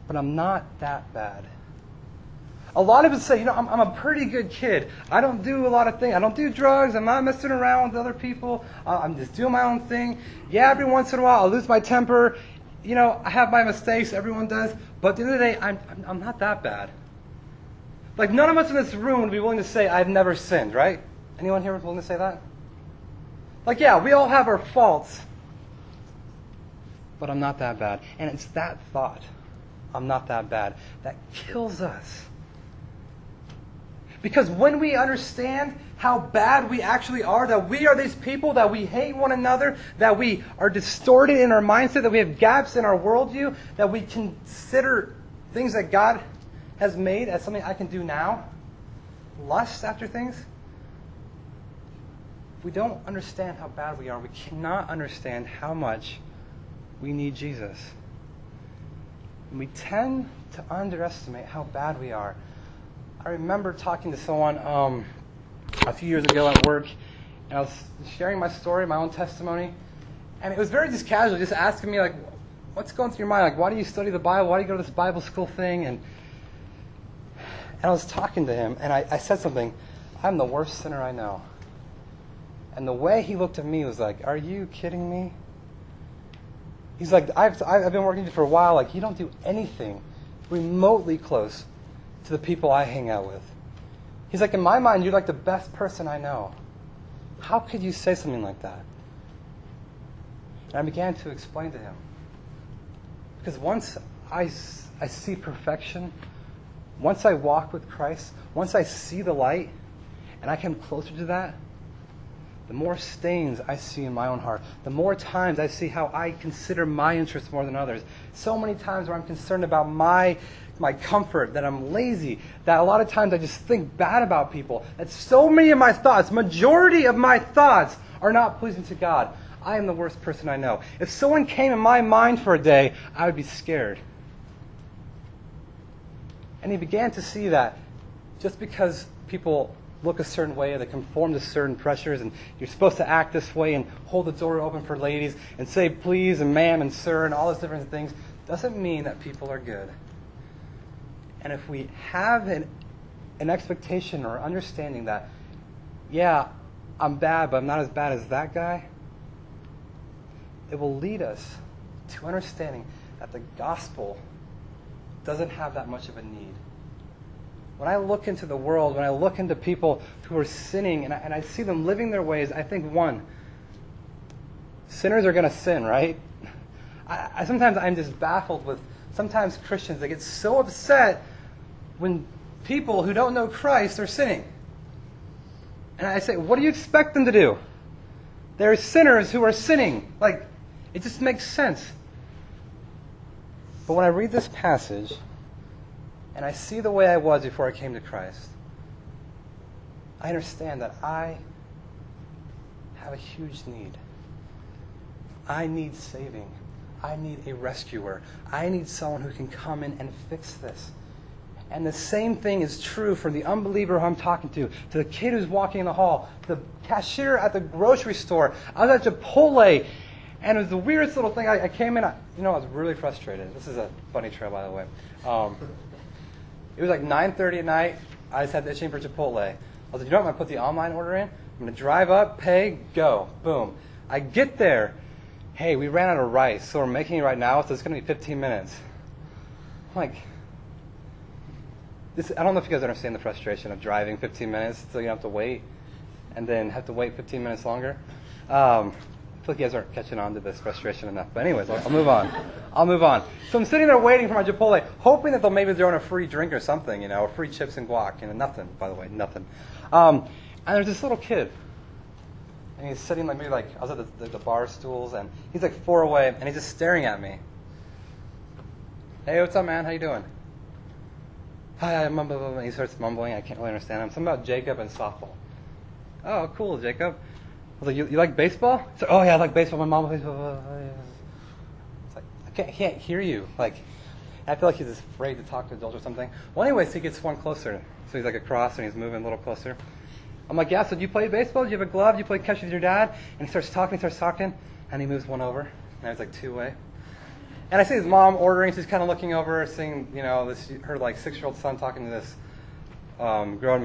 but 0.05 0.17
I'm 0.17 0.35
not 0.35 0.65
that 0.81 1.13
bad. 1.13 1.45
A 2.75 2.81
lot 2.81 3.05
of 3.05 3.13
us 3.13 3.25
say, 3.25 3.39
you 3.39 3.45
know, 3.45 3.53
I'm, 3.53 3.69
I'm, 3.69 3.79
a 3.79 3.91
pretty 3.91 4.25
good 4.25 4.49
kid. 4.49 4.91
I 5.09 5.21
don't 5.21 5.41
do 5.41 5.65
a 5.65 5.69
lot 5.69 5.87
of 5.87 5.97
things. 5.97 6.13
I 6.13 6.19
don't 6.19 6.35
do 6.35 6.49
drugs. 6.49 6.93
I'm 6.93 7.05
not 7.05 7.23
messing 7.23 7.51
around 7.51 7.91
with 7.91 7.97
other 7.97 8.13
people. 8.13 8.65
I'm 8.85 9.15
just 9.15 9.33
doing 9.33 9.53
my 9.53 9.61
own 9.61 9.79
thing. 9.87 10.19
Yeah, 10.51 10.71
every 10.71 10.83
once 10.83 11.13
in 11.13 11.19
a 11.19 11.21
while 11.21 11.43
I'll 11.43 11.49
lose 11.49 11.69
my 11.69 11.79
temper. 11.79 12.37
You 12.83 12.95
know, 12.95 13.21
I 13.23 13.29
have 13.29 13.49
my 13.49 13.63
mistakes. 13.63 14.11
Everyone 14.11 14.49
does. 14.49 14.75
But 14.99 15.09
at 15.11 15.15
the 15.15 15.21
end 15.23 15.31
of 15.31 15.39
the 15.39 15.45
day, 15.45 15.57
I'm, 15.61 15.79
I'm 16.05 16.19
not 16.19 16.37
that 16.39 16.61
bad. 16.61 16.89
Like, 18.17 18.31
none 18.31 18.49
of 18.49 18.57
us 18.57 18.69
in 18.69 18.75
this 18.75 18.93
room 18.93 19.21
would 19.21 19.31
be 19.31 19.39
willing 19.39 19.57
to 19.57 19.63
say, 19.63 19.87
I've 19.87 20.07
never 20.07 20.35
sinned, 20.35 20.73
right? 20.73 21.01
Anyone 21.37 21.61
here 21.61 21.75
willing 21.77 21.99
to 21.99 22.05
say 22.05 22.17
that? 22.17 22.41
Like, 23.65 23.79
yeah, 23.79 24.01
we 24.01 24.13
all 24.13 24.29
have 24.29 24.47
our 24.47 24.59
faults. 24.59 25.19
But 27.19 27.29
I'm 27.29 27.39
not 27.39 27.59
that 27.59 27.79
bad. 27.79 27.99
And 28.19 28.29
it's 28.29 28.45
that 28.47 28.79
thought, 28.93 29.21
I'm 29.93 30.07
not 30.07 30.27
that 30.27 30.49
bad, 30.49 30.75
that 31.03 31.15
kills 31.33 31.81
us. 31.81 32.25
Because 34.21 34.49
when 34.49 34.79
we 34.79 34.95
understand 34.95 35.77
how 35.97 36.19
bad 36.19 36.69
we 36.69 36.81
actually 36.81 37.23
are, 37.23 37.47
that 37.47 37.69
we 37.69 37.87
are 37.87 37.95
these 37.95 38.15
people, 38.15 38.53
that 38.53 38.71
we 38.71 38.85
hate 38.85 39.15
one 39.15 39.31
another, 39.31 39.77
that 39.97 40.17
we 40.17 40.43
are 40.57 40.69
distorted 40.69 41.39
in 41.39 41.51
our 41.51 41.61
mindset, 41.61 42.03
that 42.03 42.11
we 42.11 42.19
have 42.19 42.37
gaps 42.37 42.75
in 42.75 42.85
our 42.85 42.97
worldview, 42.97 43.55
that 43.77 43.91
we 43.91 44.01
consider 44.01 45.15
things 45.53 45.73
that 45.73 45.91
God 45.91 46.21
has 46.77 46.97
made 46.97 47.29
as 47.29 47.43
something 47.43 47.63
I 47.63 47.73
can 47.73 47.87
do 47.87 48.03
now, 48.03 48.45
lust 49.45 49.83
after 49.83 50.07
things, 50.07 50.45
if 52.59 52.65
we 52.65 52.71
don't 52.71 53.05
understand 53.07 53.57
how 53.57 53.67
bad 53.69 53.97
we 53.99 54.09
are, 54.09 54.19
we 54.19 54.29
cannot 54.29 54.89
understand 54.89 55.47
how 55.47 55.73
much 55.73 56.19
we 57.01 57.13
need 57.13 57.35
Jesus. 57.35 57.77
And 59.51 59.59
we 59.59 59.67
tend 59.67 60.29
to 60.53 60.63
underestimate 60.69 61.45
how 61.45 61.63
bad 61.63 61.99
we 61.99 62.11
are. 62.11 62.35
I 63.25 63.29
remember 63.29 63.73
talking 63.73 64.11
to 64.11 64.17
someone 64.17 64.57
um, 64.59 65.05
a 65.87 65.93
few 65.93 66.09
years 66.09 66.23
ago 66.23 66.47
at 66.47 66.65
work, 66.65 66.87
and 67.49 67.57
I 67.57 67.61
was 67.61 67.83
sharing 68.17 68.39
my 68.39 68.49
story, 68.49 68.85
my 68.85 68.97
own 68.97 69.09
testimony, 69.09 69.73
and 70.41 70.53
it 70.53 70.59
was 70.59 70.69
very 70.69 70.89
just 70.89 71.07
casual, 71.07 71.37
just 71.37 71.51
asking 71.51 71.91
me 71.91 71.99
like, 71.99 72.13
"What's 72.73 72.91
going 72.91 73.11
through 73.11 73.19
your 73.19 73.27
mind? 73.27 73.43
Like, 73.45 73.57
why 73.57 73.69
do 73.69 73.77
you 73.77 73.83
study 73.83 74.11
the 74.11 74.19
Bible? 74.19 74.49
Why 74.49 74.59
do 74.59 74.63
you 74.63 74.67
go 74.67 74.77
to 74.77 74.83
this 74.83 74.91
Bible 74.91 75.21
school 75.21 75.47
thing?" 75.47 75.85
And 75.85 76.01
and 77.77 77.85
I 77.85 77.89
was 77.89 78.05
talking 78.05 78.47
to 78.47 78.53
him, 78.53 78.77
and 78.79 78.91
I, 78.91 79.05
I 79.11 79.17
said 79.17 79.39
something. 79.39 79.73
I'm 80.23 80.37
the 80.37 80.45
worst 80.45 80.79
sinner 80.79 81.01
I 81.01 81.11
know. 81.11 81.41
And 82.75 82.87
the 82.87 82.93
way 82.93 83.21
he 83.21 83.35
looked 83.35 83.59
at 83.59 83.65
me 83.65 83.85
was 83.85 83.99
like, 83.99 84.25
Are 84.25 84.37
you 84.37 84.67
kidding 84.71 85.09
me? 85.09 85.33
He's 86.97 87.11
like, 87.11 87.29
I've, 87.37 87.61
I've 87.61 87.91
been 87.91 88.03
working 88.03 88.23
with 88.23 88.31
you 88.31 88.35
for 88.35 88.43
a 88.43 88.47
while. 88.47 88.75
Like, 88.75 88.95
you 88.95 89.01
don't 89.01 89.17
do 89.17 89.29
anything 89.43 90.01
remotely 90.49 91.17
close 91.17 91.65
to 92.25 92.31
the 92.31 92.37
people 92.37 92.71
I 92.71 92.83
hang 92.83 93.09
out 93.09 93.27
with. 93.27 93.41
He's 94.29 94.41
like, 94.41 94.53
In 94.53 94.61
my 94.61 94.79
mind, 94.79 95.03
you're 95.03 95.13
like 95.13 95.27
the 95.27 95.33
best 95.33 95.71
person 95.73 96.07
I 96.07 96.17
know. 96.17 96.53
How 97.39 97.59
could 97.59 97.83
you 97.83 97.91
say 97.91 98.15
something 98.15 98.41
like 98.41 98.61
that? 98.61 98.83
And 100.69 100.75
I 100.75 100.81
began 100.81 101.13
to 101.15 101.29
explain 101.29 101.71
to 101.71 101.77
him. 101.77 101.95
Because 103.39 103.59
once 103.59 103.97
I, 104.31 104.49
I 104.99 105.07
see 105.07 105.35
perfection, 105.35 106.11
once 106.99 107.25
I 107.25 107.33
walk 107.33 107.73
with 107.73 107.89
Christ, 107.89 108.33
once 108.53 108.75
I 108.75 108.83
see 108.83 109.21
the 109.21 109.33
light 109.33 109.69
and 110.41 110.49
I 110.49 110.55
come 110.55 110.75
closer 110.75 111.15
to 111.17 111.25
that, 111.25 111.55
the 112.67 112.73
more 112.73 112.97
stains 112.97 113.61
I 113.67 113.75
see 113.75 114.05
in 114.05 114.13
my 114.13 114.27
own 114.27 114.39
heart, 114.39 114.61
the 114.83 114.89
more 114.89 115.13
times 115.13 115.59
I 115.59 115.67
see 115.67 115.87
how 115.87 116.09
I 116.13 116.31
consider 116.31 116.85
my 116.85 117.15
interests 117.15 117.51
more 117.51 117.63
than 117.63 117.75
others. 117.75 118.03
So 118.33 118.57
many 118.57 118.73
times 118.73 119.07
where 119.07 119.15
I'm 119.15 119.23
concerned 119.23 119.63
about 119.63 119.87
my 119.89 120.37
my 120.77 120.91
comfort, 120.91 121.53
that 121.53 121.63
I'm 121.63 121.93
lazy, 121.93 122.39
that 122.65 122.79
a 122.79 122.83
lot 122.83 122.99
of 122.99 123.07
times 123.07 123.33
I 123.33 123.37
just 123.37 123.61
think 123.61 123.95
bad 123.95 124.23
about 124.23 124.51
people. 124.51 124.85
That 124.97 125.09
so 125.09 125.49
many 125.49 125.71
of 125.71 125.77
my 125.77 125.93
thoughts, 125.93 126.31
majority 126.31 127.05
of 127.05 127.15
my 127.15 127.39
thoughts 127.39 127.95
are 128.21 128.33
not 128.33 128.59
pleasing 128.59 128.83
to 128.85 128.95
God. 128.95 129.29
I 129.63 129.77
am 129.77 129.87
the 129.87 129.93
worst 129.93 130.21
person 130.21 130.49
I 130.49 130.57
know. 130.57 130.81
If 130.99 131.09
someone 131.09 131.45
came 131.45 131.71
in 131.71 131.79
my 131.79 132.01
mind 132.01 132.41
for 132.41 132.55
a 132.55 132.59
day, 132.59 132.93
I 133.15 133.25
would 133.25 133.35
be 133.35 133.43
scared. 133.43 133.99
And 136.65 136.71
he 136.71 136.79
began 136.79 137.11
to 137.11 137.21
see 137.21 137.49
that 137.49 137.77
just 138.39 138.59
because 138.59 139.05
people 139.27 139.75
look 140.01 140.19
a 140.19 140.23
certain 140.23 140.55
way 140.55 140.73
or 140.73 140.79
they 140.79 140.87
conform 140.87 141.33
to 141.33 141.39
certain 141.39 141.75
pressures 141.75 142.21
and 142.21 142.31
you're 142.59 142.65
supposed 142.65 142.97
to 142.97 143.07
act 143.07 143.33
this 143.33 143.53
way 143.53 143.75
and 143.75 143.85
hold 144.07 144.25
the 144.25 144.31
door 144.31 144.59
open 144.59 144.83
for 144.83 144.97
ladies 144.97 145.35
and 145.59 145.69
say 145.69 145.89
please 145.89 146.41
and 146.41 146.55
ma'am 146.55 146.81
and 146.81 146.91
sir 146.91 147.25
and 147.25 147.35
all 147.35 147.53
those 147.53 147.61
different 147.61 147.91
things 147.91 148.15
doesn't 148.47 148.75
mean 148.75 149.03
that 149.03 149.19
people 149.19 149.51
are 149.51 149.59
good. 149.59 149.91
And 151.41 151.53
if 151.53 151.69
we 151.69 151.87
have 152.09 152.47
an, 152.47 152.67
an 153.39 153.51
expectation 153.51 154.25
or 154.25 154.39
understanding 154.39 155.05
that, 155.05 155.29
yeah, 156.09 156.47
I'm 156.99 157.17
bad, 157.17 157.51
but 157.51 157.57
I'm 157.57 157.67
not 157.67 157.77
as 157.77 157.89
bad 157.89 158.11
as 158.11 158.25
that 158.29 158.55
guy, 158.55 158.85
it 160.71 160.79
will 160.79 160.97
lead 160.97 161.21
us 161.21 161.57
to 162.15 162.25
understanding 162.25 162.87
that 163.19 163.31
the 163.31 163.41
gospel 163.55 164.17
doesn't 165.25 165.49
have 165.49 165.73
that 165.73 165.89
much 165.89 166.07
of 166.07 166.17
a 166.17 166.21
need. 166.21 166.53
When 167.77 167.89
I 167.89 167.97
look 167.97 168.27
into 168.27 168.45
the 168.45 168.55
world, 168.55 168.95
when 168.95 169.03
I 169.03 169.09
look 169.09 169.37
into 169.39 169.55
people 169.55 170.01
who 170.23 170.37
are 170.37 170.45
sinning 170.45 171.03
and 171.03 171.13
I, 171.13 171.17
and 171.17 171.33
I 171.33 171.41
see 171.41 171.63
them 171.63 171.85
living 171.85 172.09
their 172.09 172.21
ways, 172.21 172.51
I 172.51 172.63
think, 172.63 172.93
one, 172.93 173.25
sinners 174.87 175.25
are 175.25 175.33
going 175.33 175.43
to 175.43 175.55
sin, 175.55 175.83
right? 175.83 176.17
I, 177.07 177.29
I, 177.35 177.45
sometimes 177.45 177.77
I'm 177.77 177.95
just 177.95 178.17
baffled 178.17 178.65
with 178.65 178.79
sometimes 179.13 179.57
Christians 179.57 179.99
that 179.99 180.07
get 180.07 180.21
so 180.21 180.59
upset 180.59 181.23
when 181.97 182.25
people 182.63 183.03
who 183.03 183.13
don't 183.13 183.33
know 183.33 183.47
Christ 183.47 183.99
are 183.99 184.07
sinning. 184.07 184.45
And 185.97 186.07
I 186.07 186.19
say, 186.19 186.37
what 186.37 186.57
do 186.57 186.61
you 186.61 186.69
expect 186.69 187.13
them 187.13 187.25
to 187.25 187.31
do? 187.31 187.57
They're 188.57 188.75
sinners 188.75 189.31
who 189.31 189.43
are 189.43 189.51
sinning. 189.51 190.13
Like, 190.19 190.45
it 190.93 191.01
just 191.01 191.21
makes 191.21 191.45
sense. 191.45 191.85
But 193.87 193.93
when 193.93 194.05
I 194.05 194.09
read 194.09 194.31
this 194.31 194.47
passage 194.47 195.13
and 196.35 196.43
I 196.43 196.51
see 196.51 196.79
the 196.79 196.91
way 196.91 197.07
I 197.07 197.17
was 197.17 197.43
before 197.43 197.67
I 197.67 197.71
came 197.71 197.93
to 197.93 198.01
Christ, 198.01 198.49
I 200.19 200.29
understand 200.29 200.81
that 200.81 200.95
I 201.03 201.37
have 202.95 203.13
a 203.13 203.17
huge 203.17 203.65
need. 203.67 203.97
I 205.47 205.67
need 205.67 205.95
saving. 205.95 206.49
I 207.03 207.15
need 207.15 207.47
a 207.47 207.53
rescuer. 207.53 208.21
I 208.51 208.69
need 208.69 208.87
someone 208.87 209.21
who 209.21 209.31
can 209.31 209.47
come 209.47 209.83
in 209.83 209.95
and 209.99 210.11
fix 210.29 210.55
this. 210.55 210.91
And 211.69 211.85
the 211.85 211.93
same 211.93 212.35
thing 212.35 212.61
is 212.61 212.81
true 212.81 213.15
for 213.15 213.29
the 213.29 213.43
unbeliever 213.43 213.99
who 213.99 214.05
I'm 214.05 214.15
talking 214.15 214.49
to, 214.51 214.69
to 214.91 214.97
the 214.97 215.05
kid 215.05 215.33
who's 215.33 215.47
walking 215.47 215.79
in 215.79 215.85
the 215.85 215.93
hall, 215.93 216.29
the 216.47 216.59
cashier 216.83 217.37
at 217.37 217.53
the 217.53 217.59
grocery 217.59 218.13
store. 218.13 218.53
I 218.75 218.85
was 218.85 219.07
at 219.07 219.13
Chipotle 219.13 219.85
and 220.45 220.59
it 220.59 220.61
was 220.61 220.69
the 220.69 220.77
weirdest 220.77 221.15
little 221.15 221.31
thing. 221.31 221.47
I, 221.47 221.63
I 221.63 221.67
came 221.67 221.97
in, 221.97 222.03
I, 222.03 222.13
you 222.37 222.43
know, 222.43 222.53
I 222.53 222.59
was 222.59 222.67
really 222.67 222.93
frustrated. 222.93 223.53
This 223.55 223.67
is 223.67 223.77
a 223.77 223.89
funny 224.13 224.29
trail, 224.29 224.51
by 224.51 224.63
the 224.63 224.71
way. 224.71 224.85
Um, 225.25 225.57
it 226.77 226.81
was 226.81 226.89
like 226.89 227.01
9.30 227.01 227.59
at 227.59 227.65
night. 227.65 227.95
I 228.31 228.43
just 228.43 228.53
had 228.53 228.63
the 228.63 228.71
itching 228.71 228.91
for 228.91 228.99
Chipotle. 228.99 229.41
I 229.41 229.57
was 229.91 230.01
like, 230.01 230.05
you 230.05 230.11
know 230.11 230.17
what? 230.17 230.19
I'm 230.19 230.23
going 230.23 230.33
to 230.33 230.37
put 230.37 230.47
the 230.47 230.59
online 230.59 230.91
order 230.91 231.15
in. 231.15 231.23
I'm 231.23 231.59
going 231.59 231.73
to 231.73 231.77
drive 231.77 232.11
up, 232.11 232.37
pay, 232.37 232.77
go. 232.93 233.27
Boom. 233.43 233.75
I 234.07 234.19
get 234.19 234.59
there. 234.59 234.93
Hey, 235.55 235.75
we 235.77 235.87
ran 235.87 236.09
out 236.09 236.17
of 236.17 236.31
rice, 236.31 236.69
so 236.69 236.79
we're 236.79 236.85
making 236.85 237.17
it 237.17 237.21
right 237.23 237.37
now, 237.37 237.63
so 237.63 237.73
it's 237.73 237.81
going 237.81 237.95
to 237.95 238.01
be 238.01 238.05
15 238.05 238.39
minutes. 238.39 238.75
I'm 239.91 239.95
like, 239.95 240.15
this, 242.15 242.31
I 242.37 242.43
don't 242.43 242.53
know 242.53 242.59
if 242.59 242.65
you 242.65 242.71
guys 242.71 242.83
understand 242.83 243.15
the 243.15 243.19
frustration 243.19 243.71
of 243.71 243.81
driving 243.81 244.17
15 244.17 244.51
minutes 244.51 244.85
so 244.93 244.99
you 244.99 245.07
don't 245.07 245.15
have 245.15 245.23
to 245.23 245.29
wait, 245.29 245.63
and 246.35 246.45
then 246.45 246.69
have 246.69 246.85
to 246.85 246.93
wait 246.93 247.15
15 247.15 247.41
minutes 247.41 247.65
longer. 247.65 247.97
Um, 248.47 248.93
feel 249.45 249.53
like 249.53 249.59
you 249.59 249.65
guys 249.65 249.75
aren't 249.75 249.93
catching 249.93 250.17
on 250.17 250.33
to 250.33 250.39
this 250.39 250.59
frustration 250.59 251.07
enough. 251.07 251.27
But 251.31 251.45
anyways, 251.45 251.69
I'll, 251.69 251.77
I'll, 251.77 251.91
move 251.91 252.07
on. 252.07 252.31
I'll 252.73 252.85
move 252.87 253.03
on. 253.03 253.23
So 253.51 253.59
I'm 253.59 253.65
sitting 253.65 253.85
there 253.85 253.97
waiting 253.97 254.27
for 254.27 254.33
my 254.33 254.43
Chipotle, 254.43 254.83
hoping 254.99 255.33
that 255.33 255.43
they'll 255.43 255.51
maybe 255.51 255.73
throw 255.75 255.89
in 255.89 255.93
a 255.93 255.99
free 255.99 256.25
drink 256.25 256.51
or 256.51 256.59
something, 256.59 256.99
you 256.99 257.07
know, 257.07 257.27
free 257.35 257.49
chips 257.49 257.77
and 257.77 257.87
guac. 257.87 258.21
You 258.21 258.27
know, 258.27 258.33
nothing, 258.33 258.67
by 258.79 258.89
the 258.89 258.95
way, 258.95 259.07
nothing. 259.11 259.45
Um, 259.93 260.27
and 260.65 260.75
there's 260.75 260.87
this 260.87 261.03
little 261.03 261.17
kid. 261.17 261.51
And 262.79 262.89
he's 262.89 262.99
sitting 262.99 263.27
like 263.27 263.37
maybe 263.37 263.51
like, 263.51 263.67
I 263.77 263.81
was 263.81 263.91
at 263.91 263.97
the, 263.97 264.25
the, 264.25 264.31
the 264.31 264.39
bar 264.39 264.65
stools, 264.67 265.13
and 265.13 265.29
he's 265.53 265.61
like 265.61 265.79
four 265.85 266.01
away, 266.01 266.29
and 266.29 266.43
he's 266.43 266.55
just 266.55 266.69
staring 266.69 267.05
at 267.05 267.21
me. 267.21 267.37
Hey, 269.25 269.41
what's 269.41 269.55
up, 269.55 269.65
man? 269.65 269.85
How 269.85 269.91
you 269.91 269.99
doing? 269.99 270.23
Hi, 271.77 272.05
I'm 272.05 272.15
mumbling. 272.15 272.65
He 272.65 272.71
starts 272.71 272.99
mumbling. 272.99 273.33
I 273.33 273.41
can't 273.41 273.59
really 273.59 273.69
understand 273.69 274.01
him. 274.01 274.09
Something 274.09 274.33
about 274.33 274.43
Jacob 274.43 274.79
and 274.79 274.89
softball. 274.89 275.35
Oh, 276.23 276.49
cool, 276.55 276.79
Jacob. 276.79 277.17
Was 277.79 277.87
like, 277.87 277.95
you, 277.97 278.07
you 278.07 278.17
like 278.17 278.35
baseball? 278.35 278.87
So 278.97 279.07
oh 279.09 279.21
yeah, 279.23 279.33
I 279.33 279.35
like 279.37 279.53
baseball. 279.53 279.79
My 279.79 279.85
mom 279.85 280.07
plays 280.07 280.21
baseball. 280.21 280.63
It's 282.07 282.15
like, 282.15 282.23
I 282.47 282.49
can't, 282.51 282.69
I 282.69 282.71
can't 282.71 282.97
hear 282.97 283.19
you. 283.19 283.47
Like, 283.57 283.75
I 284.47 284.55
feel 284.55 284.69
like 284.69 284.77
he's 284.77 284.87
afraid 284.87 285.37
to 285.37 285.43
talk 285.43 285.69
to 285.69 285.75
adults 285.75 285.95
or 285.95 285.99
something. 285.99 286.29
Well, 286.53 286.67
anyways, 286.67 286.93
he 286.93 286.99
gets 286.99 287.21
one 287.23 287.35
closer. 287.37 287.83
So 288.11 288.17
he's 288.17 288.25
like 288.25 288.35
across 288.35 288.77
and 288.77 288.85
he's 288.85 288.95
moving 288.95 289.21
a 289.21 289.23
little 289.23 289.39
closer. 289.39 289.75
I'm 290.49 290.57
like, 290.57 290.69
yeah, 290.69 290.83
so 290.83 290.95
do 290.95 291.01
you 291.01 291.07
play 291.07 291.27
baseball? 291.27 291.63
Do 291.63 291.71
you 291.71 291.77
have 291.77 291.87
a 291.87 291.91
glove? 291.91 292.15
Do 292.15 292.19
you 292.19 292.25
play 292.25 292.39
catch 292.39 292.61
with 292.61 292.71
your 292.71 292.79
dad? 292.79 293.15
And 293.39 293.47
he 293.47 293.49
starts 293.49 293.69
talking, 293.71 293.97
he 293.97 293.99
starts 293.99 294.19
talking, 294.19 294.53
and 294.91 295.01
he 295.01 295.07
moves 295.07 295.25
one 295.25 295.41
over. 295.41 295.61
And 295.61 296.07
I 296.07 296.09
was 296.11 296.19
like, 296.19 296.31
two 296.31 296.53
away. 296.53 296.75
And 297.71 297.81
I 297.81 297.83
see 297.83 297.95
his 297.95 298.05
mom 298.05 298.35
ordering. 298.35 298.73
She's 298.73 298.85
kind 298.85 299.01
of 299.01 299.09
looking 299.09 299.33
over, 299.33 299.65
seeing, 299.65 300.07
you 300.13 300.21
know, 300.21 300.47
this 300.47 300.71
her 300.83 300.99
like 300.99 301.17
six 301.17 301.37
year 301.37 301.47
old 301.47 301.57
son 301.57 301.77
talking 301.77 302.05
to 302.05 302.11
this 302.11 302.35
um, 303.19 303.57
grown 303.57 303.81
man. 303.81 303.83